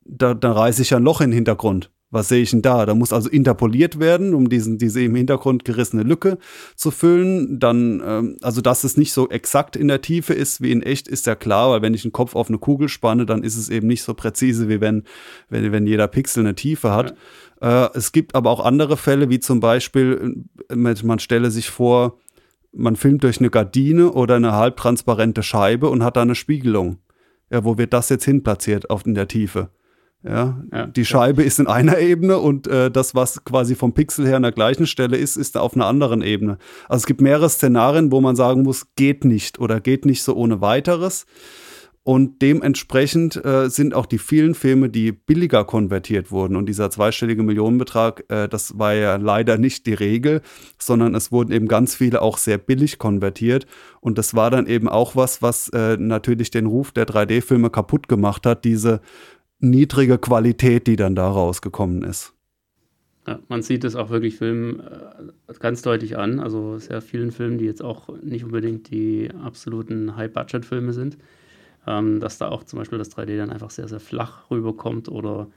[0.04, 1.90] Da, da reiße ich ja ein Loch in den Hintergrund.
[2.10, 2.86] Was sehe ich denn da?
[2.86, 6.38] Da muss also interpoliert werden, um diesen, diese im Hintergrund gerissene Lücke
[6.76, 7.58] zu füllen.
[7.58, 11.08] Dann, ähm, also dass es nicht so exakt in der Tiefe ist wie in echt,
[11.08, 13.68] ist ja klar, weil wenn ich einen Kopf auf eine Kugel spanne, dann ist es
[13.68, 15.02] eben nicht so präzise, wie wenn,
[15.48, 17.16] wenn, wenn jeder Pixel eine Tiefe hat.
[17.60, 17.86] Ja.
[17.86, 22.18] Äh, es gibt aber auch andere Fälle, wie zum Beispiel, äh, man stelle sich vor,
[22.76, 26.98] man filmt durch eine Gardine oder eine halbtransparente Scheibe und hat da eine Spiegelung.
[27.50, 29.70] Ja, wo wird das jetzt hinplatziert auf in der Tiefe?
[30.22, 31.46] Ja, ja, die Scheibe ja.
[31.46, 34.86] ist in einer Ebene und äh, das, was quasi vom Pixel her an der gleichen
[34.86, 36.58] Stelle ist, ist auf einer anderen Ebene.
[36.88, 40.34] Also es gibt mehrere Szenarien, wo man sagen muss, geht nicht oder geht nicht so
[40.34, 41.26] ohne weiteres.
[42.06, 46.54] Und dementsprechend äh, sind auch die vielen Filme, die billiger konvertiert wurden.
[46.54, 50.40] Und dieser zweistellige Millionenbetrag, äh, das war ja leider nicht die Regel,
[50.78, 53.66] sondern es wurden eben ganz viele auch sehr billig konvertiert.
[54.00, 58.08] Und das war dann eben auch was, was äh, natürlich den Ruf der 3D-Filme kaputt
[58.08, 59.00] gemacht hat, diese
[59.58, 62.34] niedrige Qualität, die dann da rausgekommen ist.
[63.26, 67.58] Ja, man sieht es auch wirklich Filmen äh, ganz deutlich an, also sehr vielen Filmen,
[67.58, 71.18] die jetzt auch nicht unbedingt die absoluten High-Budget-Filme sind,
[71.86, 75.48] ähm, dass da auch zum Beispiel das 3D dann einfach sehr, sehr flach rüberkommt oder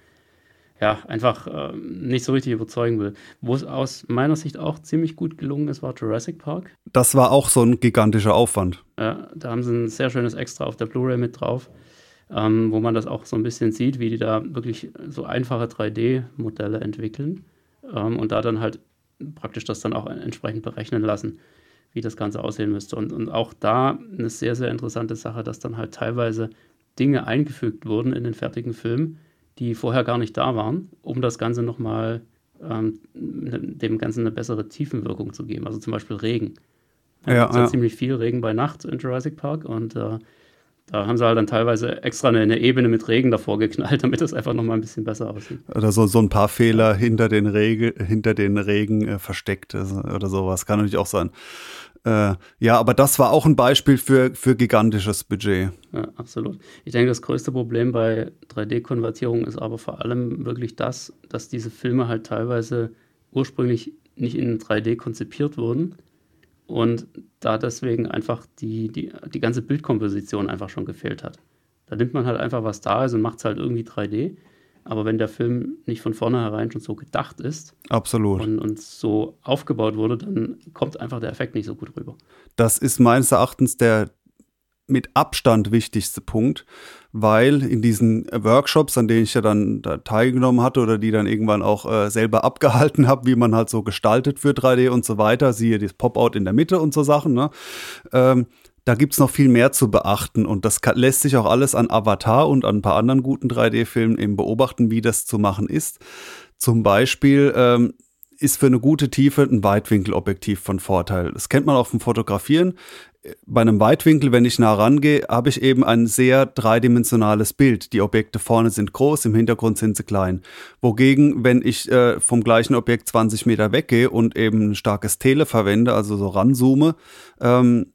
[0.81, 3.13] ja, einfach äh, nicht so richtig überzeugen will.
[3.41, 6.71] Wo es aus meiner Sicht auch ziemlich gut gelungen ist, war Jurassic Park.
[6.93, 8.83] Das war auch so ein gigantischer Aufwand.
[8.97, 11.69] Ja, da haben sie ein sehr schönes Extra auf der Blu-ray mit drauf
[12.31, 15.65] ähm, wo man das auch so ein bisschen sieht, wie die da wirklich so einfache
[15.65, 17.45] 3D-Modelle entwickeln
[17.93, 18.79] ähm, und da dann halt
[19.35, 21.39] praktisch das dann auch entsprechend berechnen lassen,
[21.93, 22.95] wie das Ganze aussehen müsste.
[22.95, 26.49] Und, und auch da eine sehr, sehr interessante Sache, dass dann halt teilweise
[26.97, 29.17] Dinge eingefügt wurden in den fertigen Film,
[29.57, 32.21] die vorher gar nicht da waren, um das Ganze nochmal
[32.61, 35.65] ähm, dem Ganzen eine bessere Tiefenwirkung zu geben.
[35.65, 36.53] Also zum Beispiel Regen.
[37.25, 37.67] Ja, ja, ja.
[37.67, 40.19] ziemlich viel Regen bei Nacht in Jurassic Park und äh,
[40.91, 44.21] da haben sie halt dann teilweise extra eine, eine Ebene mit Regen davor geknallt, damit
[44.21, 45.59] es einfach nochmal ein bisschen besser aussieht.
[45.73, 50.27] Oder so, so ein paar Fehler hinter den, Rege, hinter den Regen äh, versteckt oder
[50.27, 50.65] sowas.
[50.65, 51.31] Kann natürlich auch sein.
[52.05, 55.71] Äh, ja, aber das war auch ein Beispiel für, für gigantisches Budget.
[55.91, 56.59] Ja, absolut.
[56.85, 61.69] Ich denke, das größte Problem bei 3D-Konvertierung ist aber vor allem wirklich das, dass diese
[61.69, 62.91] Filme halt teilweise
[63.31, 65.95] ursprünglich nicht in 3D konzipiert wurden,
[66.69, 67.07] und
[67.39, 71.39] da deswegen einfach die, die, die ganze Bildkomposition einfach schon gefehlt hat.
[71.87, 74.37] Da nimmt man halt einfach, was da ist und macht es halt irgendwie 3D.
[74.83, 78.41] Aber wenn der Film nicht von vornherein schon so gedacht ist Absolut.
[78.41, 82.15] Und, und so aufgebaut wurde, dann kommt einfach der Effekt nicht so gut rüber.
[82.55, 84.11] Das ist meines Erachtens der
[84.89, 86.65] mit Abstand wichtigste Punkt,
[87.11, 91.27] weil in diesen Workshops, an denen ich ja dann da teilgenommen hatte oder die dann
[91.27, 95.17] irgendwann auch äh, selber abgehalten habe, wie man halt so gestaltet für 3D und so
[95.17, 97.49] weiter, siehe das Pop-out in der Mitte und so Sachen, ne?
[98.13, 98.47] Ähm,
[98.85, 101.75] da gibt es noch viel mehr zu beachten und das kann, lässt sich auch alles
[101.75, 105.67] an Avatar und an ein paar anderen guten 3D-Filmen eben beobachten, wie das zu machen
[105.67, 105.99] ist.
[106.57, 107.93] Zum Beispiel ähm,
[108.39, 111.31] ist für eine gute Tiefe ein Weitwinkelobjektiv von Vorteil.
[111.33, 112.73] Das kennt man auch vom Fotografieren
[113.45, 117.91] bei einem Weitwinkel, wenn ich nah rangehe, habe ich eben ein sehr dreidimensionales Bild.
[117.91, 120.41] Die Objekte vorne sind groß, im Hintergrund sind sie klein.
[120.81, 125.45] Wogegen, wenn ich äh, vom gleichen Objekt 20 Meter weggehe und eben ein starkes Tele
[125.45, 126.95] verwende, also so ranzoome,
[127.41, 127.87] ähm,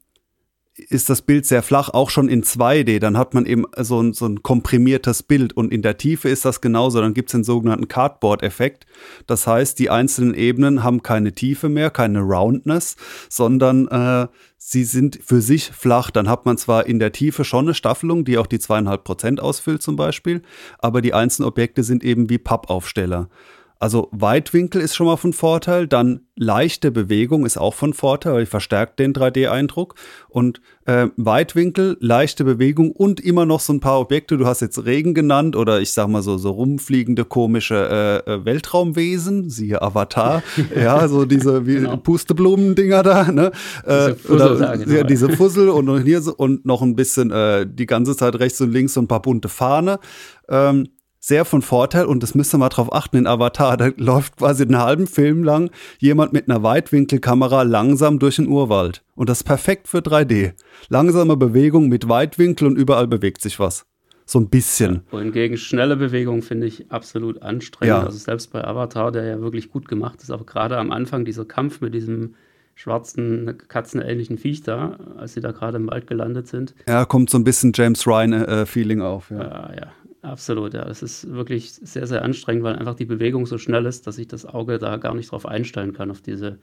[0.77, 2.99] ist das Bild sehr flach, auch schon in 2D.
[2.99, 6.43] Dann hat man eben so ein, so ein komprimiertes Bild und in der Tiefe ist
[6.43, 6.99] das genauso.
[6.99, 8.85] Dann gibt es den sogenannten Cardboard-Effekt.
[9.25, 12.97] Das heißt, die einzelnen Ebenen haben keine Tiefe mehr, keine Roundness,
[13.29, 16.11] sondern äh, sie sind für sich flach.
[16.11, 19.39] Dann hat man zwar in der Tiefe schon eine Staffelung, die auch die zweieinhalb Prozent
[19.39, 20.41] ausfüllt zum Beispiel,
[20.79, 23.29] aber die einzelnen Objekte sind eben wie Pappaufsteller.
[23.77, 28.39] Also Weitwinkel ist schon mal von Vorteil, dann leichte Bewegung ist auch von Vorteil, weil
[28.41, 29.95] die verstärkt den 3D-Eindruck.
[30.29, 34.37] Und äh, Weitwinkel, leichte Bewegung und immer noch so ein paar Objekte.
[34.37, 38.45] Du hast jetzt Regen genannt oder ich sag mal so, so rumfliegende komische äh, äh
[38.45, 40.43] Weltraumwesen, siehe Avatar.
[40.75, 41.97] ja, so diese wie genau.
[41.97, 43.31] Pusteblumen-Dinger da.
[43.31, 43.51] Ne?
[43.85, 44.95] Äh, diese Fussel, oder, genau.
[44.95, 48.59] ja, diese Fussel und hier so, und noch ein bisschen äh, die ganze Zeit rechts
[48.61, 49.99] und links so ein paar bunte Fahne.
[50.47, 50.89] Ähm,
[51.25, 53.77] sehr von Vorteil und das müsst ihr mal drauf achten in Avatar.
[53.77, 59.03] Da läuft quasi einen halben Film lang jemand mit einer Weitwinkelkamera langsam durch den Urwald.
[59.15, 60.53] Und das ist perfekt für 3D.
[60.89, 63.87] Langsame Bewegung mit Weitwinkel und überall bewegt sich was.
[64.27, 64.93] So ein bisschen.
[64.93, 67.97] Ja, wohingegen schnelle Bewegung finde ich absolut anstrengend.
[67.97, 68.03] Ja.
[68.03, 71.45] Also selbst bei Avatar, der ja wirklich gut gemacht ist, aber gerade am Anfang dieser
[71.45, 72.35] Kampf mit diesem
[72.75, 76.75] schwarzen, katzenähnlichen Viech da, als sie da gerade im Wald gelandet sind.
[76.87, 79.31] Ja, kommt so ein bisschen James Ryan-Feeling äh, auf.
[79.31, 79.37] Ja.
[79.37, 79.91] ja, ja.
[80.25, 80.85] Absolut, ja.
[80.85, 84.27] Das ist wirklich sehr, sehr anstrengend, weil einfach die Bewegung so schnell ist, dass ich
[84.27, 86.57] das Auge da gar nicht drauf einstellen kann, auf diese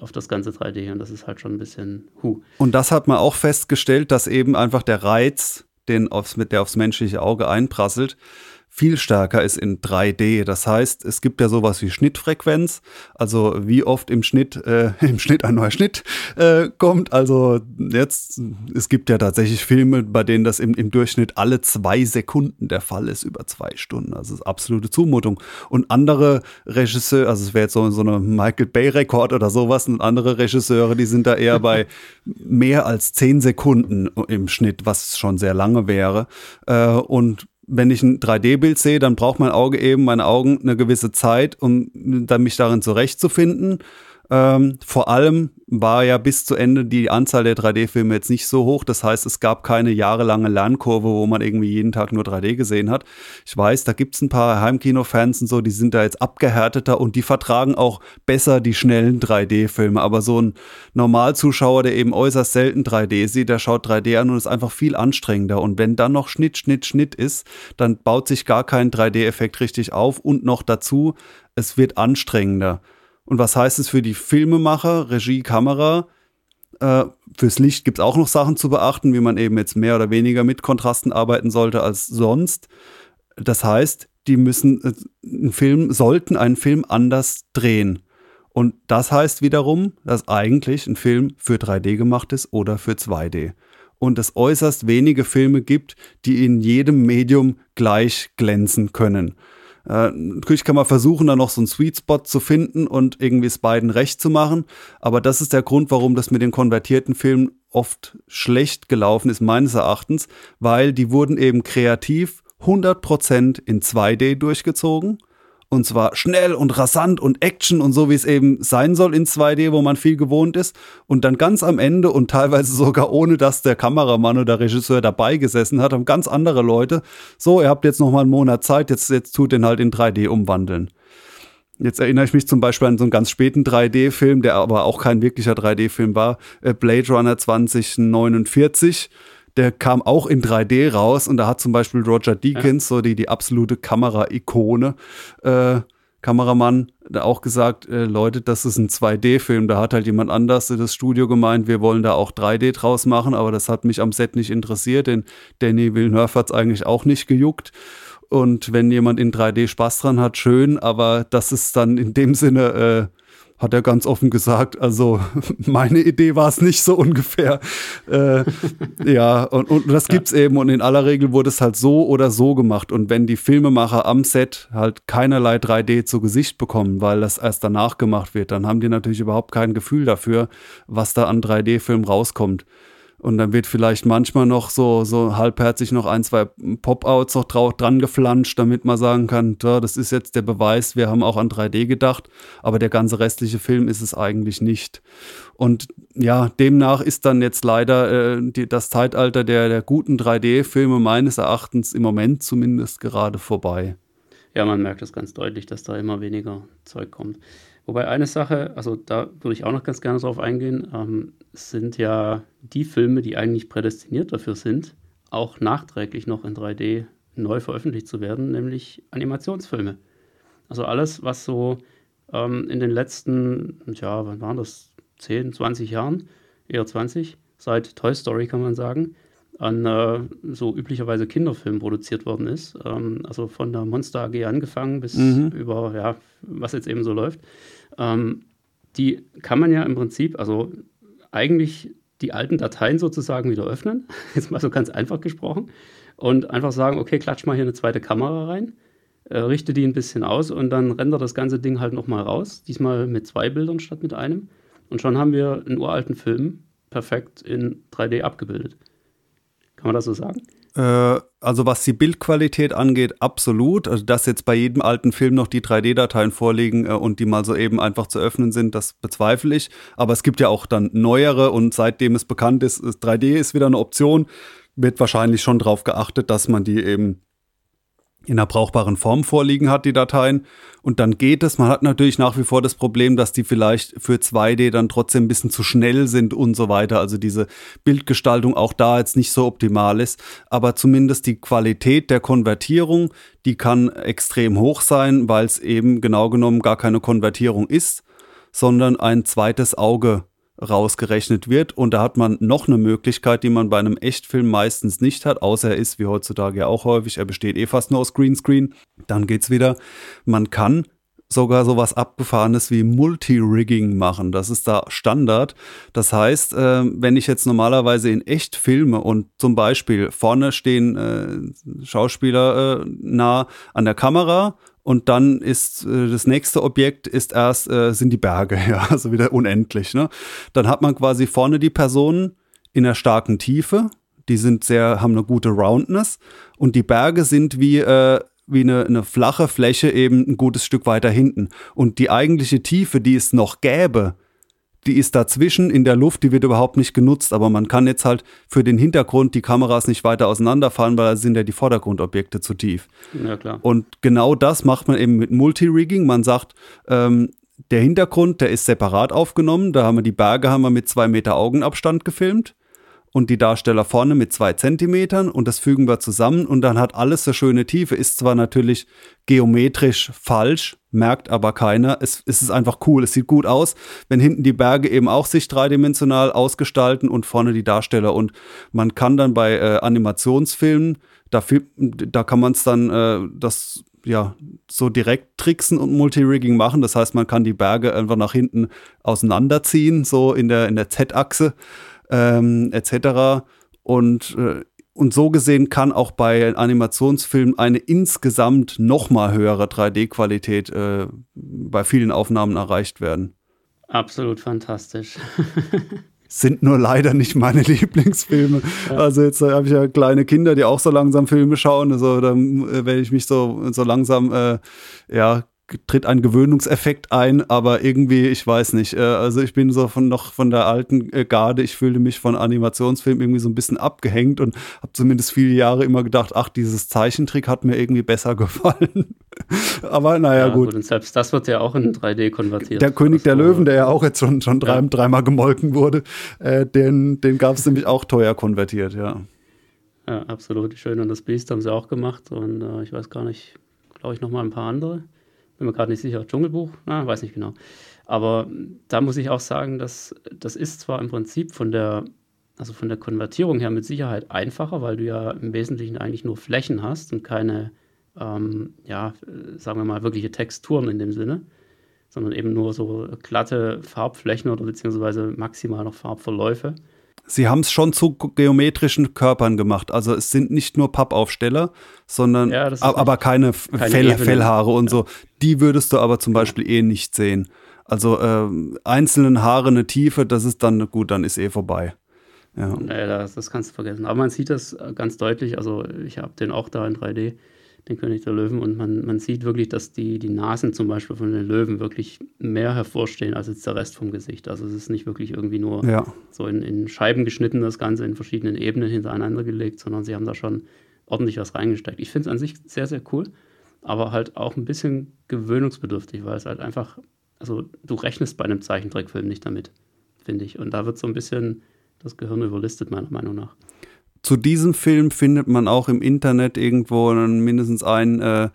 [0.00, 2.40] auf das ganze 3D und das ist halt schon ein bisschen hu.
[2.56, 6.62] Und das hat man auch festgestellt, dass eben einfach der Reiz, den aufs, mit der
[6.62, 8.16] aufs menschliche Auge einprasselt,
[8.76, 10.42] viel stärker ist in 3D.
[10.42, 12.82] Das heißt, es gibt ja sowas wie Schnittfrequenz,
[13.14, 16.02] also wie oft im Schnitt, äh, im Schnitt ein neuer Schnitt
[16.34, 17.12] äh, kommt.
[17.12, 18.42] Also jetzt,
[18.74, 22.80] es gibt ja tatsächlich Filme, bei denen das im, im Durchschnitt alle zwei Sekunden der
[22.80, 24.12] Fall ist, über zwei Stunden.
[24.12, 25.40] Also es ist absolute Zumutung.
[25.70, 30.00] Und andere Regisseure, also es wäre jetzt so, so eine Michael Bay-Rekord oder sowas, und
[30.00, 31.86] andere Regisseure, die sind da eher bei
[32.24, 36.26] mehr als zehn Sekunden im Schnitt, was schon sehr lange wäre.
[36.66, 40.76] Äh, und wenn ich ein 3D-Bild sehe, dann braucht mein Auge eben, meine Augen eine
[40.76, 43.78] gewisse Zeit, um dann mich darin zurechtzufinden.
[44.34, 48.64] Ähm, vor allem war ja bis zu Ende die Anzahl der 3D-Filme jetzt nicht so
[48.64, 48.82] hoch.
[48.82, 52.90] Das heißt, es gab keine jahrelange Lernkurve, wo man irgendwie jeden Tag nur 3D gesehen
[52.90, 53.04] hat.
[53.46, 57.00] Ich weiß, da gibt es ein paar Heimkino-Fans und so, die sind da jetzt abgehärteter
[57.00, 60.00] und die vertragen auch besser die schnellen 3D-Filme.
[60.00, 60.54] Aber so ein
[60.94, 64.96] Normalzuschauer, der eben äußerst selten 3D sieht, der schaut 3D an und ist einfach viel
[64.96, 65.62] anstrengender.
[65.62, 69.92] Und wenn dann noch Schnitt, Schnitt, Schnitt ist, dann baut sich gar kein 3D-Effekt richtig
[69.92, 71.14] auf und noch dazu,
[71.54, 72.80] es wird anstrengender.
[73.26, 76.08] Und was heißt es für die Filmemacher, Regie, Kamera?
[76.80, 77.04] Äh,
[77.38, 80.10] fürs Licht gibt es auch noch Sachen zu beachten, wie man eben jetzt mehr oder
[80.10, 82.68] weniger mit Kontrasten arbeiten sollte als sonst.
[83.36, 84.92] Das heißt, die müssen äh,
[85.26, 88.00] einen Film, sollten einen Film anders drehen.
[88.50, 93.52] Und das heißt wiederum, dass eigentlich ein Film für 3D gemacht ist oder für 2D.
[93.98, 99.34] Und es äußerst wenige Filme gibt, die in jedem Medium gleich glänzen können.
[99.88, 103.46] Äh, natürlich kann man versuchen, da noch so einen Sweet Spot zu finden und irgendwie
[103.46, 104.64] es beiden recht zu machen.
[105.00, 109.40] Aber das ist der Grund, warum das mit den konvertierten Filmen oft schlecht gelaufen ist,
[109.40, 110.28] meines Erachtens,
[110.60, 115.18] weil die wurden eben kreativ 100% in 2D durchgezogen
[115.74, 119.26] und zwar schnell und rasant und Action und so, wie es eben sein soll in
[119.26, 120.74] 2D, wo man viel gewohnt ist.
[121.06, 125.36] Und dann ganz am Ende und teilweise sogar ohne, dass der Kameramann oder Regisseur dabei
[125.36, 127.02] gesessen hat, haben ganz andere Leute,
[127.38, 129.90] so, ihr habt jetzt noch mal einen Monat Zeit, jetzt, jetzt tut den halt in
[129.90, 130.90] 3D umwandeln.
[131.78, 135.02] Jetzt erinnere ich mich zum Beispiel an so einen ganz späten 3D-Film, der aber auch
[135.02, 139.10] kein wirklicher 3D-Film war, äh, Blade Runner 2049
[139.56, 142.96] der kam auch in 3D raus und da hat zum Beispiel Roger Deakins, ja.
[142.96, 144.94] so die, die absolute Kamera-Ikone,
[145.42, 145.80] äh,
[146.22, 149.68] Kameramann, auch gesagt, äh, Leute, das ist ein 2D-Film.
[149.68, 153.34] Da hat halt jemand anders das Studio gemeint, wir wollen da auch 3D draus machen,
[153.34, 155.24] aber das hat mich am Set nicht interessiert, denn
[155.58, 157.72] Danny Villeneuve hat es eigentlich auch nicht gejuckt.
[158.30, 162.34] Und wenn jemand in 3D Spaß dran hat, schön, aber das ist dann in dem
[162.34, 163.23] Sinne äh,
[163.58, 164.80] hat er ganz offen gesagt.
[164.80, 165.20] Also
[165.58, 167.60] meine Idee war es nicht so ungefähr.
[168.10, 168.44] Äh,
[169.04, 170.38] ja, und, und das gibt's ja.
[170.38, 172.92] eben und in aller Regel wurde es halt so oder so gemacht.
[172.92, 177.64] Und wenn die Filmemacher am Set halt keinerlei 3D zu Gesicht bekommen, weil das erst
[177.64, 180.48] danach gemacht wird, dann haben die natürlich überhaupt kein Gefühl dafür,
[180.86, 182.64] was da an 3D-Film rauskommt.
[183.24, 187.98] Und dann wird vielleicht manchmal noch so, so halbherzig noch ein, zwei Pop-Outs noch dran
[187.98, 191.86] geflanscht, damit man sagen kann, das ist jetzt der Beweis, wir haben auch an 3D
[191.86, 192.28] gedacht,
[192.62, 195.00] aber der ganze restliche Film ist es eigentlich nicht.
[195.54, 201.00] Und ja, demnach ist dann jetzt leider äh, die, das Zeitalter der, der guten 3D-Filme
[201.00, 203.96] meines Erachtens im Moment zumindest gerade vorbei.
[204.54, 207.38] Ja, man merkt das ganz deutlich, dass da immer weniger Zeug kommt.
[207.86, 211.98] Wobei eine Sache, also da würde ich auch noch ganz gerne drauf eingehen, ähm, sind
[211.98, 214.94] ja die Filme, die eigentlich prädestiniert dafür sind,
[215.30, 217.04] auch nachträglich noch in 3D
[217.36, 219.98] neu veröffentlicht zu werden, nämlich Animationsfilme.
[220.68, 221.78] Also alles, was so
[222.32, 226.28] ähm, in den letzten, ja, wann waren das, 10, 20 Jahren,
[226.68, 229.14] eher 20, seit Toy Story kann man sagen,
[229.58, 232.76] an äh, so üblicherweise Kinderfilmen produziert worden ist.
[232.84, 235.48] Ähm, also von der Monster AG angefangen bis mhm.
[235.48, 237.40] über, ja, was jetzt eben so läuft.
[237.98, 238.44] Ähm,
[238.96, 240.72] die kann man ja im Prinzip, also
[241.30, 241.90] eigentlich
[242.20, 245.70] die alten Dateien sozusagen wieder öffnen, jetzt mal so ganz einfach gesprochen,
[246.16, 248.74] und einfach sagen, okay, klatsch mal hier eine zweite Kamera rein,
[249.24, 252.62] äh, richte die ein bisschen aus und dann rendert das ganze Ding halt nochmal raus,
[252.62, 254.48] diesmal mit zwei Bildern statt mit einem.
[254.90, 258.76] Und schon haben wir einen uralten Film perfekt in 3D abgebildet.
[259.84, 260.40] Kann man das so sagen?
[260.76, 263.86] Äh, also was die Bildqualität angeht, absolut.
[263.86, 267.44] Also dass jetzt bei jedem alten Film noch die 3D-Dateien vorliegen äh, und die mal
[267.44, 269.68] so eben einfach zu öffnen sind, das bezweifle ich.
[269.98, 273.66] Aber es gibt ja auch dann neuere und seitdem es bekannt ist, 3D ist wieder
[273.66, 274.24] eine Option,
[274.74, 277.20] wird wahrscheinlich schon darauf geachtet, dass man die eben
[278.26, 280.46] in einer brauchbaren Form vorliegen hat, die Dateien.
[280.82, 281.58] Und dann geht es.
[281.58, 285.24] Man hat natürlich nach wie vor das Problem, dass die vielleicht für 2D dann trotzdem
[285.24, 287.00] ein bisschen zu schnell sind und so weiter.
[287.00, 287.46] Also diese
[287.84, 290.22] Bildgestaltung auch da jetzt nicht so optimal ist.
[290.50, 293.12] Aber zumindest die Qualität der Konvertierung,
[293.44, 298.04] die kann extrem hoch sein, weil es eben genau genommen gar keine Konvertierung ist
[298.54, 300.24] sondern ein zweites Auge
[300.60, 301.76] rausgerechnet wird.
[301.76, 305.42] Und da hat man noch eine Möglichkeit, die man bei einem Echtfilm meistens nicht hat,
[305.42, 308.74] außer er ist wie heutzutage ja auch häufig, er besteht eh fast nur aus Greenscreen.
[309.06, 309.76] Dann geht's wieder.
[310.24, 310.84] Man kann
[311.28, 314.32] sogar sowas Abgefahrenes wie Multi-Rigging machen.
[314.32, 315.54] Das ist da Standard.
[315.92, 320.96] Das heißt, äh, wenn ich jetzt normalerweise in echt filme und zum Beispiel vorne stehen
[320.96, 327.32] äh, Schauspieler äh, nah an der Kamera und dann ist äh, das nächste Objekt ist
[327.32, 329.94] erst äh, sind die Berge, ja, also wieder unendlich.
[329.94, 330.08] Ne?
[330.52, 332.36] Dann hat man quasi vorne die Personen
[332.72, 333.90] in einer starken Tiefe.
[334.28, 336.18] Die sind sehr, haben eine gute Roundness
[336.56, 340.84] und die Berge sind wie äh, wie eine, eine flache Fläche eben ein gutes Stück
[340.84, 341.48] weiter hinten.
[341.74, 344.16] Und die eigentliche Tiefe, die es noch gäbe,
[344.86, 347.32] die ist dazwischen in der Luft, die wird überhaupt nicht genutzt.
[347.32, 351.16] Aber man kann jetzt halt für den Hintergrund die Kameras nicht weiter auseinanderfahren, weil da
[351.16, 352.88] sind ja die Vordergrundobjekte zu tief.
[353.24, 353.58] Ja, klar.
[353.62, 356.06] Und genau das macht man eben mit Multi-Rigging.
[356.06, 356.54] Man sagt,
[356.88, 357.30] ähm,
[357.70, 359.72] der Hintergrund, der ist separat aufgenommen.
[359.72, 362.54] Da haben wir die Berge haben wir mit zwei Meter Augenabstand gefilmt
[363.14, 366.96] und die Darsteller vorne mit zwei Zentimetern und das fügen wir zusammen und dann hat
[366.96, 367.94] alles so schöne Tiefe.
[367.94, 368.88] Ist zwar natürlich
[369.26, 371.98] geometrisch falsch, merkt aber keiner.
[372.00, 373.76] Es, es ist einfach cool, es sieht gut aus,
[374.08, 378.14] wenn hinten die Berge eben auch sich dreidimensional ausgestalten und vorne die Darsteller.
[378.14, 378.32] Und
[378.72, 380.98] man kann dann bei äh, Animationsfilmen,
[381.30, 381.40] da,
[381.76, 384.34] da kann man es dann äh, das ja,
[384.68, 386.82] so direkt tricksen und Multirigging machen.
[386.82, 388.68] Das heißt, man kann die Berge einfach nach hinten
[389.04, 391.54] auseinanderziehen, so in der, in der Z-Achse
[392.14, 393.44] ähm, etc.
[393.82, 401.08] Und, äh, und so gesehen kann auch bei Animationsfilmen eine insgesamt nochmal höhere 3D-Qualität äh,
[401.34, 403.34] bei vielen Aufnahmen erreicht werden.
[403.88, 405.18] Absolut fantastisch.
[406.28, 408.62] sind nur leider nicht meine Lieblingsfilme.
[408.88, 408.96] Ja.
[408.96, 411.92] Also jetzt äh, habe ich ja kleine Kinder, die auch so langsam Filme schauen.
[411.92, 414.58] Also dann äh, werde ich mich so, so langsam äh,
[415.08, 415.44] ja
[415.86, 418.94] tritt ein Gewöhnungseffekt ein, aber irgendwie, ich weiß nicht.
[418.94, 422.20] Äh, also ich bin so von noch von der alten äh, Garde, ich fühlte mich
[422.20, 426.50] von Animationsfilmen irgendwie so ein bisschen abgehängt und habe zumindest viele Jahre immer gedacht, ach,
[426.50, 429.14] dieses Zeichentrick hat mir irgendwie besser gefallen.
[429.82, 430.66] aber naja, ja, gut.
[430.66, 430.74] gut.
[430.74, 432.82] Und selbst das wird ja auch in 3D konvertiert.
[432.82, 434.82] Der König der Löwen, der ja auch jetzt schon, schon drei, ja.
[434.82, 436.02] dreimal gemolken wurde,
[436.40, 439.22] äh, den, den gab es nämlich auch teuer konvertiert, ja.
[440.06, 440.78] Ja, absolut.
[440.78, 443.54] Schön und das Beast haben sie auch gemacht und äh, ich weiß gar nicht,
[443.98, 445.04] glaube ich, noch mal ein paar andere
[445.58, 447.54] bin mir gerade nicht sicher, Dschungelbuch, na, weiß nicht genau.
[448.06, 448.48] Aber
[448.88, 452.04] da muss ich auch sagen, dass das ist zwar im Prinzip von der,
[452.58, 456.36] also von der Konvertierung her mit Sicherheit einfacher, weil du ja im Wesentlichen eigentlich nur
[456.36, 457.72] Flächen hast und keine,
[458.18, 459.14] ähm, ja,
[459.56, 461.42] sagen wir mal, wirkliche Texturen in dem Sinne,
[462.08, 466.74] sondern eben nur so glatte Farbflächen oder beziehungsweise maximal noch Farbverläufe.
[467.26, 469.90] Sie haben es schon zu geometrischen Körpern gemacht.
[469.92, 471.72] Also es sind nicht nur Pappaufsteller,
[472.06, 474.98] sondern ja, aber keine, keine Fell, Fellhaare und ja.
[474.98, 475.04] so.
[475.40, 477.48] Die würdest du aber zum Beispiel eh nicht sehen.
[477.86, 478.48] Also äh,
[478.84, 481.94] einzelnen Haare eine Tiefe, das ist dann gut, dann ist eh vorbei.
[482.56, 482.68] Ja.
[482.68, 484.06] Naja, das, das kannst du vergessen.
[484.06, 485.58] Aber man sieht das ganz deutlich.
[485.58, 487.34] Also ich habe den auch da in 3D
[487.88, 488.58] den König der Löwen.
[488.58, 492.18] Und man, man sieht wirklich, dass die, die Nasen zum Beispiel von den Löwen wirklich
[492.38, 494.48] mehr hervorstehen als jetzt der Rest vom Gesicht.
[494.48, 496.06] Also es ist nicht wirklich irgendwie nur ja.
[496.30, 500.24] so in, in Scheiben geschnitten, das Ganze in verschiedenen Ebenen hintereinander gelegt, sondern sie haben
[500.24, 500.62] da schon
[501.06, 502.00] ordentlich was reingesteckt.
[502.00, 503.24] Ich finde es an sich sehr, sehr cool,
[503.82, 506.98] aber halt auch ein bisschen gewöhnungsbedürftig, weil es halt einfach,
[507.38, 509.70] also du rechnest bei einem Zeichentrickfilm nicht damit,
[510.24, 510.58] finde ich.
[510.58, 511.62] Und da wird so ein bisschen
[511.98, 513.54] das Gehirn überlistet, meiner Meinung nach
[514.24, 518.48] zu diesem Film findet man auch im Internet irgendwo mindestens einen äh,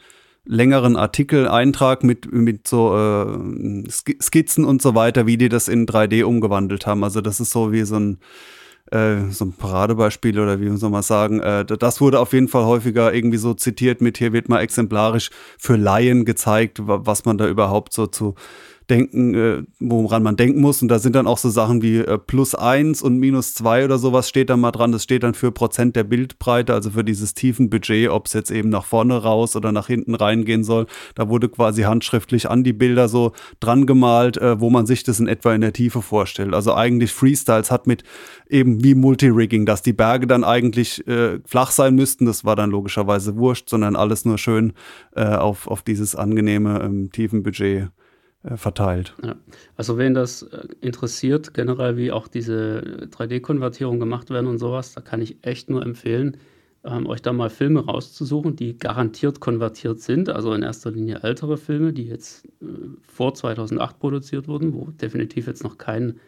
[0.43, 5.85] längeren Artikel, Eintrag mit, mit so äh, Skizzen und so weiter, wie die das in
[5.85, 7.03] 3D umgewandelt haben.
[7.03, 8.17] Also das ist so wie so ein
[8.91, 12.65] äh, so ein Paradebeispiel oder wie soll man sagen, äh, das wurde auf jeden Fall
[12.65, 17.47] häufiger irgendwie so zitiert mit, hier wird mal exemplarisch für Laien gezeigt, was man da
[17.47, 18.33] überhaupt so zu
[18.89, 20.81] denken, äh, woran man denken muss.
[20.81, 23.97] Und da sind dann auch so Sachen wie äh, plus eins und minus zwei oder
[23.97, 24.91] sowas steht da mal dran.
[24.91, 28.51] Das steht dann für Prozent der Bildbreite, also für dieses tiefen Budget, ob es jetzt
[28.51, 30.87] eben nach vorne raus oder nach hinten reingehen soll.
[31.15, 35.19] Da wurde quasi handschriftlich an die Bilder so dran gemalt, äh, wo man sich das
[35.19, 36.53] in etwa in der Tiefe vorstellt.
[36.53, 38.03] Also eigentlich Freestyles hat mit
[38.49, 42.25] eben wie Multirigging, dass die Berge dann eigentlich äh, flach sein müssten.
[42.25, 44.73] Das war dann logischerweise wurscht, sondern alles nur schön
[45.15, 47.89] äh, auf, auf dieses angenehme ähm, tiefen Budget
[48.55, 49.15] verteilt.
[49.23, 49.35] Ja.
[49.75, 55.01] Also wen das äh, interessiert, generell wie auch diese 3D-Konvertierung gemacht werden und sowas, da
[55.01, 56.37] kann ich echt nur empfehlen,
[56.85, 60.29] ähm, euch da mal Filme rauszusuchen, die garantiert konvertiert sind.
[60.29, 62.65] Also in erster Linie ältere Filme, die jetzt äh,
[63.01, 66.19] vor 2008 produziert wurden, wo definitiv jetzt noch kein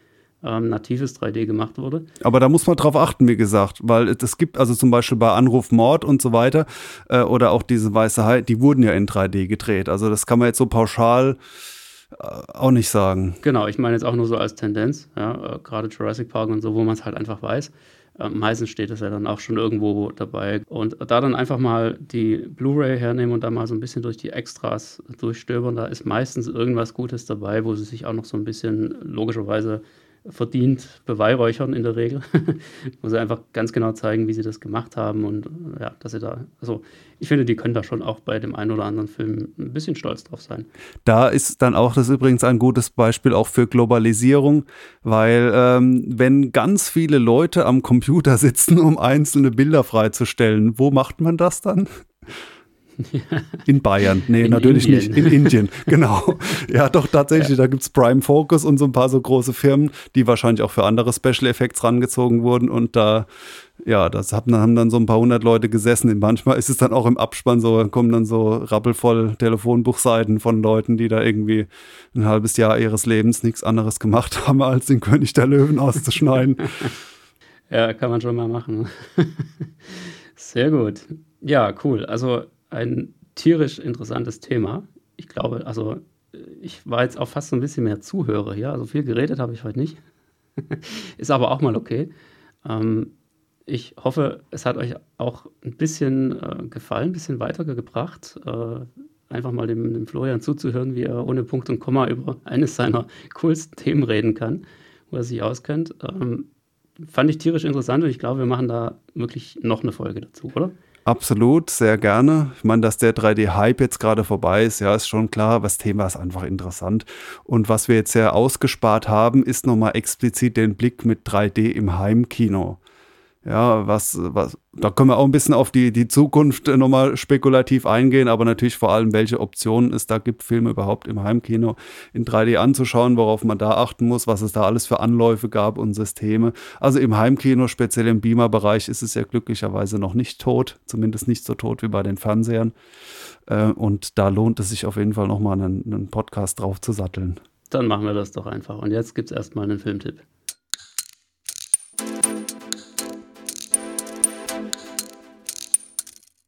[0.44, 2.04] ähm, natives 3D gemacht wurde.
[2.22, 5.32] Aber da muss man drauf achten, wie gesagt, weil es gibt also zum Beispiel bei
[5.32, 6.66] Anruf Mord und so weiter
[7.08, 9.88] äh, oder auch diese Weiße Hai, die wurden ja in 3D gedreht.
[9.88, 11.72] Also das kann man jetzt so pauschal äh,
[12.18, 13.36] auch nicht sagen.
[13.42, 16.60] Genau, ich meine jetzt auch nur so als Tendenz, ja, äh, gerade Jurassic Park und
[16.60, 17.70] so, wo man es halt einfach weiß.
[18.18, 20.62] Äh, meistens steht es ja dann auch schon irgendwo dabei.
[20.66, 24.16] Und da dann einfach mal die Blu-ray hernehmen und da mal so ein bisschen durch
[24.16, 28.36] die Extras durchstöbern, da ist meistens irgendwas Gutes dabei, wo sie sich auch noch so
[28.36, 29.82] ein bisschen logischerweise
[30.28, 32.20] verdient beweihräuchern in der Regel,
[33.02, 35.48] wo sie einfach ganz genau zeigen, wie sie das gemacht haben und
[35.80, 36.82] ja, dass sie da, also
[37.18, 39.96] ich finde, die können da schon auch bei dem einen oder anderen Film ein bisschen
[39.96, 40.66] stolz drauf sein.
[41.04, 44.64] Da ist dann auch das übrigens ein gutes Beispiel auch für Globalisierung,
[45.02, 51.20] weil ähm, wenn ganz viele Leute am Computer sitzen, um einzelne Bilder freizustellen, wo macht
[51.20, 51.88] man das dann?
[53.66, 54.22] In Bayern.
[54.28, 55.12] Nee, in natürlich Indien.
[55.12, 55.16] nicht.
[55.16, 56.38] In Indien, genau.
[56.72, 57.50] Ja, doch, tatsächlich.
[57.50, 57.64] Ja.
[57.64, 60.70] Da gibt es Prime Focus und so ein paar so große Firmen, die wahrscheinlich auch
[60.70, 62.68] für andere Special Effects rangezogen wurden.
[62.68, 63.26] Und da,
[63.84, 66.18] ja, das haben, haben dann so ein paar hundert Leute gesessen.
[66.18, 70.96] Manchmal ist es dann auch im Abspann so, kommen dann so rappelvoll Telefonbuchseiten von Leuten,
[70.96, 71.66] die da irgendwie
[72.14, 76.56] ein halbes Jahr ihres Lebens nichts anderes gemacht haben, als den König der Löwen auszuschneiden.
[77.70, 78.88] ja, kann man schon mal machen.
[80.36, 81.00] Sehr gut.
[81.40, 82.04] Ja, cool.
[82.06, 84.86] Also ein tierisch interessantes Thema.
[85.16, 86.00] Ich glaube, also
[86.60, 88.72] ich war jetzt auch fast so ein bisschen mehr Zuhörer hier.
[88.72, 89.98] Also viel geredet habe ich heute nicht.
[91.18, 92.10] Ist aber auch mal okay.
[92.68, 93.12] Ähm,
[93.64, 98.40] ich hoffe, es hat euch auch ein bisschen äh, gefallen, ein bisschen weitergebracht.
[98.44, 98.80] Äh,
[99.28, 103.06] einfach mal dem, dem, Florian zuzuhören, wie er ohne Punkt und Komma über eines seiner
[103.34, 104.66] coolsten Themen reden kann,
[105.10, 105.94] wo er sich auskennt.
[106.02, 106.46] Ähm,
[107.06, 110.50] fand ich tierisch interessant und ich glaube, wir machen da wirklich noch eine Folge dazu,
[110.54, 110.72] oder?
[111.04, 112.52] Absolut, sehr gerne.
[112.56, 115.60] Ich meine, dass der 3D-Hype jetzt gerade vorbei ist, ja, ist schon klar.
[115.60, 117.04] Das Thema ist einfach interessant.
[117.42, 121.98] Und was wir jetzt sehr ausgespart haben, ist nochmal explizit den Blick mit 3D im
[121.98, 122.78] Heimkino.
[123.44, 127.86] Ja, was, was, da können wir auch ein bisschen auf die, die Zukunft nochmal spekulativ
[127.86, 131.74] eingehen, aber natürlich vor allem, welche Optionen es da gibt, Filme überhaupt im Heimkino
[132.12, 135.76] in 3D anzuschauen, worauf man da achten muss, was es da alles für Anläufe gab
[135.76, 136.52] und Systeme.
[136.78, 141.44] Also im Heimkino, speziell im Beamer-Bereich, ist es ja glücklicherweise noch nicht tot, zumindest nicht
[141.44, 142.72] so tot wie bei den Fernsehern.
[143.46, 146.92] Äh, und da lohnt es sich auf jeden Fall nochmal einen, einen Podcast drauf zu
[146.92, 147.40] satteln.
[147.70, 148.78] Dann machen wir das doch einfach.
[148.78, 150.20] Und jetzt gibt es erstmal einen Filmtipp.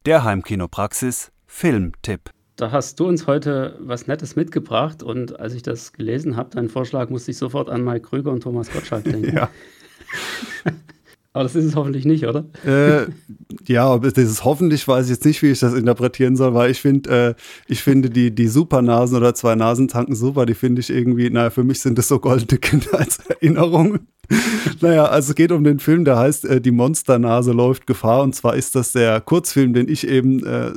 [0.05, 2.29] Der Heimkinopraxis Filmtipp.
[2.57, 6.69] Da hast du uns heute was Nettes mitgebracht und als ich das gelesen habe, deinen
[6.69, 9.35] Vorschlag, musste ich sofort an Mike Krüger und Thomas Gottschalk denken.
[9.35, 9.49] ja.
[11.35, 12.45] Aber das ist es hoffentlich nicht, oder?
[12.65, 13.07] Äh,
[13.67, 16.71] ja, aber das ist hoffentlich, weiß ich jetzt nicht, wie ich das interpretieren soll, weil
[16.71, 17.33] ich finde, äh,
[17.67, 21.65] ich finde die, die Supernasen oder zwei Nasentanken super, die finde ich irgendwie, naja, für
[21.65, 24.07] mich sind das so goldene Kindheitserinnerungen.
[24.81, 28.23] naja, also es geht um den Film, der heißt äh, Die Monsternase läuft Gefahr.
[28.23, 30.71] Und zwar ist das der Kurzfilm, den ich eben äh,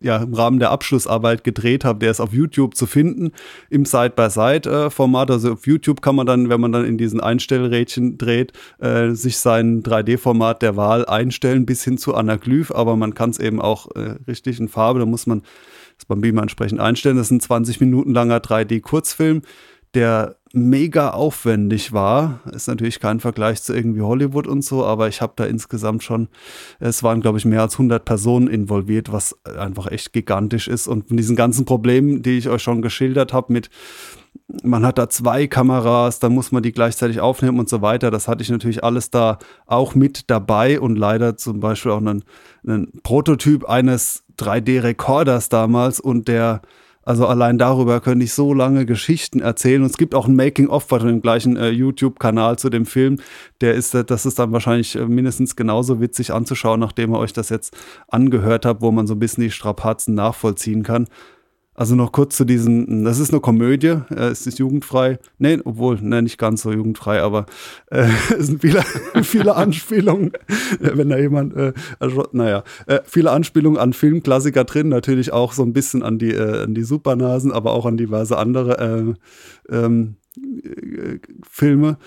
[0.00, 1.98] ja, im Rahmen der Abschlussarbeit gedreht habe.
[1.98, 3.32] Der ist auf YouTube zu finden
[3.70, 5.30] im Side-by-Side-Format.
[5.30, 9.38] Also auf YouTube kann man dann, wenn man dann in diesen Einstellrädchen dreht, äh, sich
[9.38, 12.70] sein 3D-Format der Wahl einstellen bis hin zu Anaglyph.
[12.72, 15.00] Aber man kann es eben auch äh, richtig in Farbe.
[15.00, 15.42] Da muss man
[15.96, 17.16] das beim Beamer entsprechend einstellen.
[17.16, 19.42] Das ist ein 20 Minuten langer 3D-Kurzfilm
[19.96, 22.40] der mega aufwendig war.
[22.52, 26.28] Ist natürlich kein Vergleich zu irgendwie Hollywood und so, aber ich habe da insgesamt schon,
[26.78, 30.86] es waren glaube ich mehr als 100 Personen involviert, was einfach echt gigantisch ist.
[30.86, 33.70] Und von diesen ganzen Problemen, die ich euch schon geschildert habe mit
[34.62, 38.10] man hat da zwei Kameras, dann muss man die gleichzeitig aufnehmen und so weiter.
[38.10, 42.22] Das hatte ich natürlich alles da auch mit dabei und leider zum Beispiel auch einen,
[42.64, 46.60] einen Prototyp eines 3D-Rekorders damals und der
[47.06, 49.82] also allein darüber könnte ich so lange Geschichten erzählen.
[49.82, 53.20] Und es gibt auch ein Making-of von dem gleichen äh, YouTube-Kanal zu dem Film.
[53.60, 57.32] Der ist, äh, das ist dann wahrscheinlich äh, mindestens genauso witzig anzuschauen, nachdem ihr euch
[57.32, 57.76] das jetzt
[58.08, 61.06] angehört habt, wo man so ein bisschen die Strapazen nachvollziehen kann.
[61.76, 65.18] Also noch kurz zu diesem, das ist eine Komödie, äh, es ist jugendfrei.
[65.38, 67.44] Nee, obwohl, ne, nicht ganz so jugendfrei, aber
[67.90, 68.08] äh,
[68.38, 68.82] es sind viele,
[69.22, 70.32] viele Anspielungen,
[70.80, 75.52] äh, wenn da jemand, äh, also, naja, äh, viele Anspielungen an Filmklassiker drin, natürlich auch
[75.52, 79.16] so ein bisschen an die, äh, an die Supernasen, aber auch an diverse andere
[79.70, 81.18] äh, ähm, äh,
[81.48, 81.98] Filme.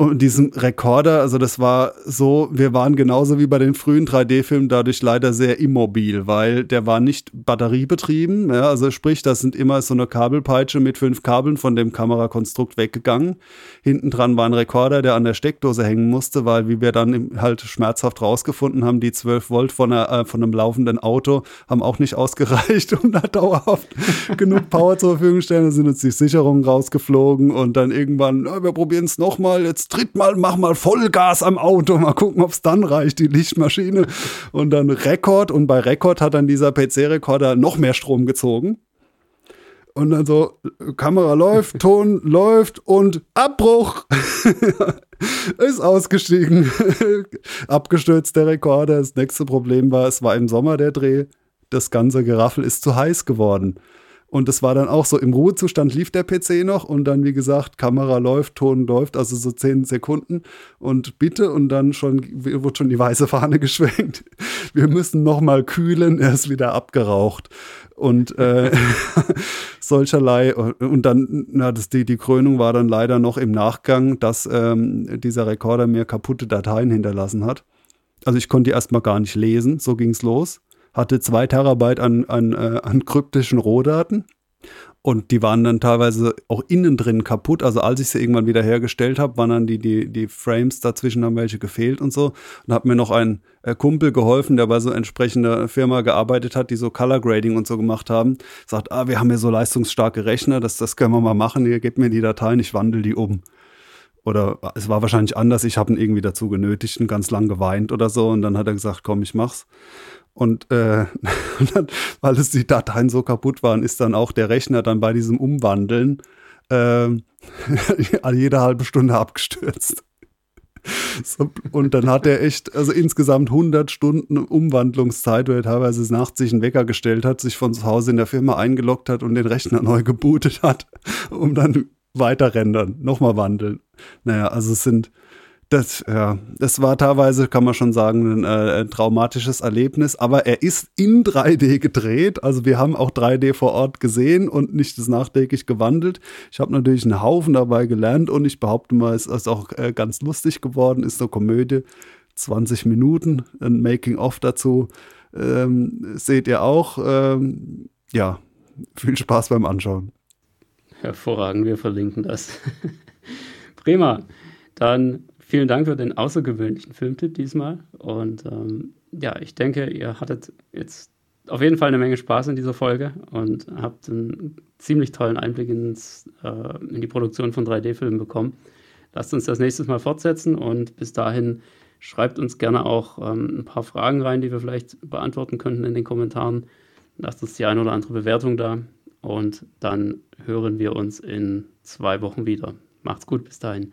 [0.00, 4.70] Und diesen Rekorder, also das war so, wir waren genauso wie bei den frühen 3D-Filmen
[4.70, 8.48] dadurch leider sehr immobil, weil der war nicht batteriebetrieben.
[8.48, 12.78] Ja, also sprich, das sind immer so eine Kabelpeitsche mit fünf Kabeln von dem Kamerakonstrukt
[12.78, 13.36] weggegangen.
[13.82, 17.32] Hinten dran war ein Rekorder, der an der Steckdose hängen musste, weil, wie wir dann
[17.36, 21.82] halt schmerzhaft rausgefunden haben, die 12 Volt von, einer, äh, von einem laufenden Auto haben
[21.82, 23.88] auch nicht ausgereicht, um da dauerhaft
[24.38, 25.64] genug Power zur Verfügung zu stellen.
[25.64, 29.89] Da sind uns die Sicherungen rausgeflogen und dann irgendwann, ja, wir probieren es nochmal, jetzt
[29.90, 34.06] tritt mal, mach mal Vollgas am Auto, mal gucken, ob es dann reicht, die Lichtmaschine.
[34.52, 38.78] Und dann Rekord und bei Rekord hat dann dieser PC-Rekorder noch mehr Strom gezogen.
[39.94, 40.60] Und dann so,
[40.96, 44.06] Kamera läuft, Ton läuft und Abbruch.
[45.58, 46.70] ist ausgestiegen.
[47.68, 48.98] Abgestürzt der Rekorder.
[48.98, 51.26] Das nächste Problem war, es war im Sommer der Dreh.
[51.68, 53.78] Das ganze Geraffel ist zu heiß geworden.
[54.30, 57.32] Und das war dann auch so, im Ruhezustand lief der PC noch und dann, wie
[57.32, 60.42] gesagt, Kamera läuft, Ton läuft, also so zehn Sekunden
[60.78, 64.24] und bitte und dann schon wird schon die weiße Fahne geschwenkt.
[64.72, 67.48] Wir müssen noch mal kühlen, er ist wieder abgeraucht
[67.96, 68.70] und äh,
[69.80, 70.54] solcherlei.
[70.54, 75.20] Und dann, na, das, die, die Krönung war dann leider noch im Nachgang, dass ähm,
[75.20, 77.64] dieser Rekorder mir kaputte Dateien hinterlassen hat.
[78.24, 80.60] Also ich konnte die erstmal gar nicht lesen, so ging es los
[80.92, 84.24] hatte zwei Terabyte an, an, äh, an kryptischen Rohdaten.
[85.02, 87.62] Und die waren dann teilweise auch innen drin kaputt.
[87.62, 91.24] Also als ich sie irgendwann wieder hergestellt habe, waren dann die, die, die Frames dazwischen
[91.24, 92.34] haben welche gefehlt und so.
[92.66, 96.68] Und hat mir noch ein äh, Kumpel geholfen, der bei so entsprechender Firma gearbeitet hat,
[96.68, 98.36] die so Color Grading und so gemacht haben.
[98.66, 101.64] Sagt, ah, wir haben hier so leistungsstarke Rechner, das, das können wir mal machen.
[101.64, 103.40] Ihr gebt mir die Dateien, ich wandle die um.
[104.22, 107.90] Oder es war wahrscheinlich anders, ich habe ihn irgendwie dazu genötigt und ganz lang geweint
[107.90, 108.28] oder so.
[108.28, 109.66] Und dann hat er gesagt, komm, ich mach's.
[110.40, 111.04] Und, äh,
[112.22, 115.36] weil es die Dateien so kaputt waren, ist dann auch der Rechner dann bei diesem
[115.36, 116.22] Umwandeln
[116.70, 117.08] äh,
[118.32, 120.02] jede halbe Stunde abgestürzt.
[121.22, 126.38] So, und dann hat er echt, also insgesamt 100 Stunden Umwandlungszeit, wo er teilweise nachts
[126.38, 129.34] sich einen Wecker gestellt hat, sich von zu Hause in der Firma eingeloggt hat und
[129.34, 130.86] den Rechner neu gebootet hat,
[131.28, 133.80] um dann weiter rendern, nochmal wandeln.
[134.24, 135.10] Naja, also es sind,
[135.70, 140.44] das, ja, das war teilweise, kann man schon sagen, ein, äh, ein, traumatisches Erlebnis, aber
[140.44, 142.42] er ist in 3D gedreht.
[142.42, 146.20] Also wir haben auch 3D vor Ort gesehen und nicht das nachträglich gewandelt.
[146.50, 149.92] Ich habe natürlich einen Haufen dabei gelernt und ich behaupte mal, es ist auch äh,
[149.92, 151.84] ganz lustig geworden, ist eine Komödie.
[152.34, 154.88] 20 Minuten, ein Making-of dazu.
[155.34, 156.98] Ähm, seht ihr auch.
[157.04, 158.40] Ähm, ja,
[158.96, 160.10] viel Spaß beim Anschauen.
[161.00, 162.58] Hervorragend, wir verlinken das.
[163.76, 164.22] Prima.
[164.74, 167.80] Dann Vielen Dank für den außergewöhnlichen Filmtipp diesmal.
[167.98, 171.10] Und ähm, ja, ich denke, ihr hattet jetzt
[171.48, 175.68] auf jeden Fall eine Menge Spaß in dieser Folge und habt einen ziemlich tollen Einblick
[175.68, 178.58] ins, äh, in die Produktion von 3D-Filmen bekommen.
[179.12, 181.62] Lasst uns das nächstes Mal fortsetzen und bis dahin
[181.98, 185.94] schreibt uns gerne auch ähm, ein paar Fragen rein, die wir vielleicht beantworten könnten in
[185.94, 186.66] den Kommentaren.
[187.18, 188.78] Lasst uns die eine oder andere Bewertung da
[189.20, 192.74] und dann hören wir uns in zwei Wochen wieder.
[193.02, 193.92] Macht's gut, bis dahin.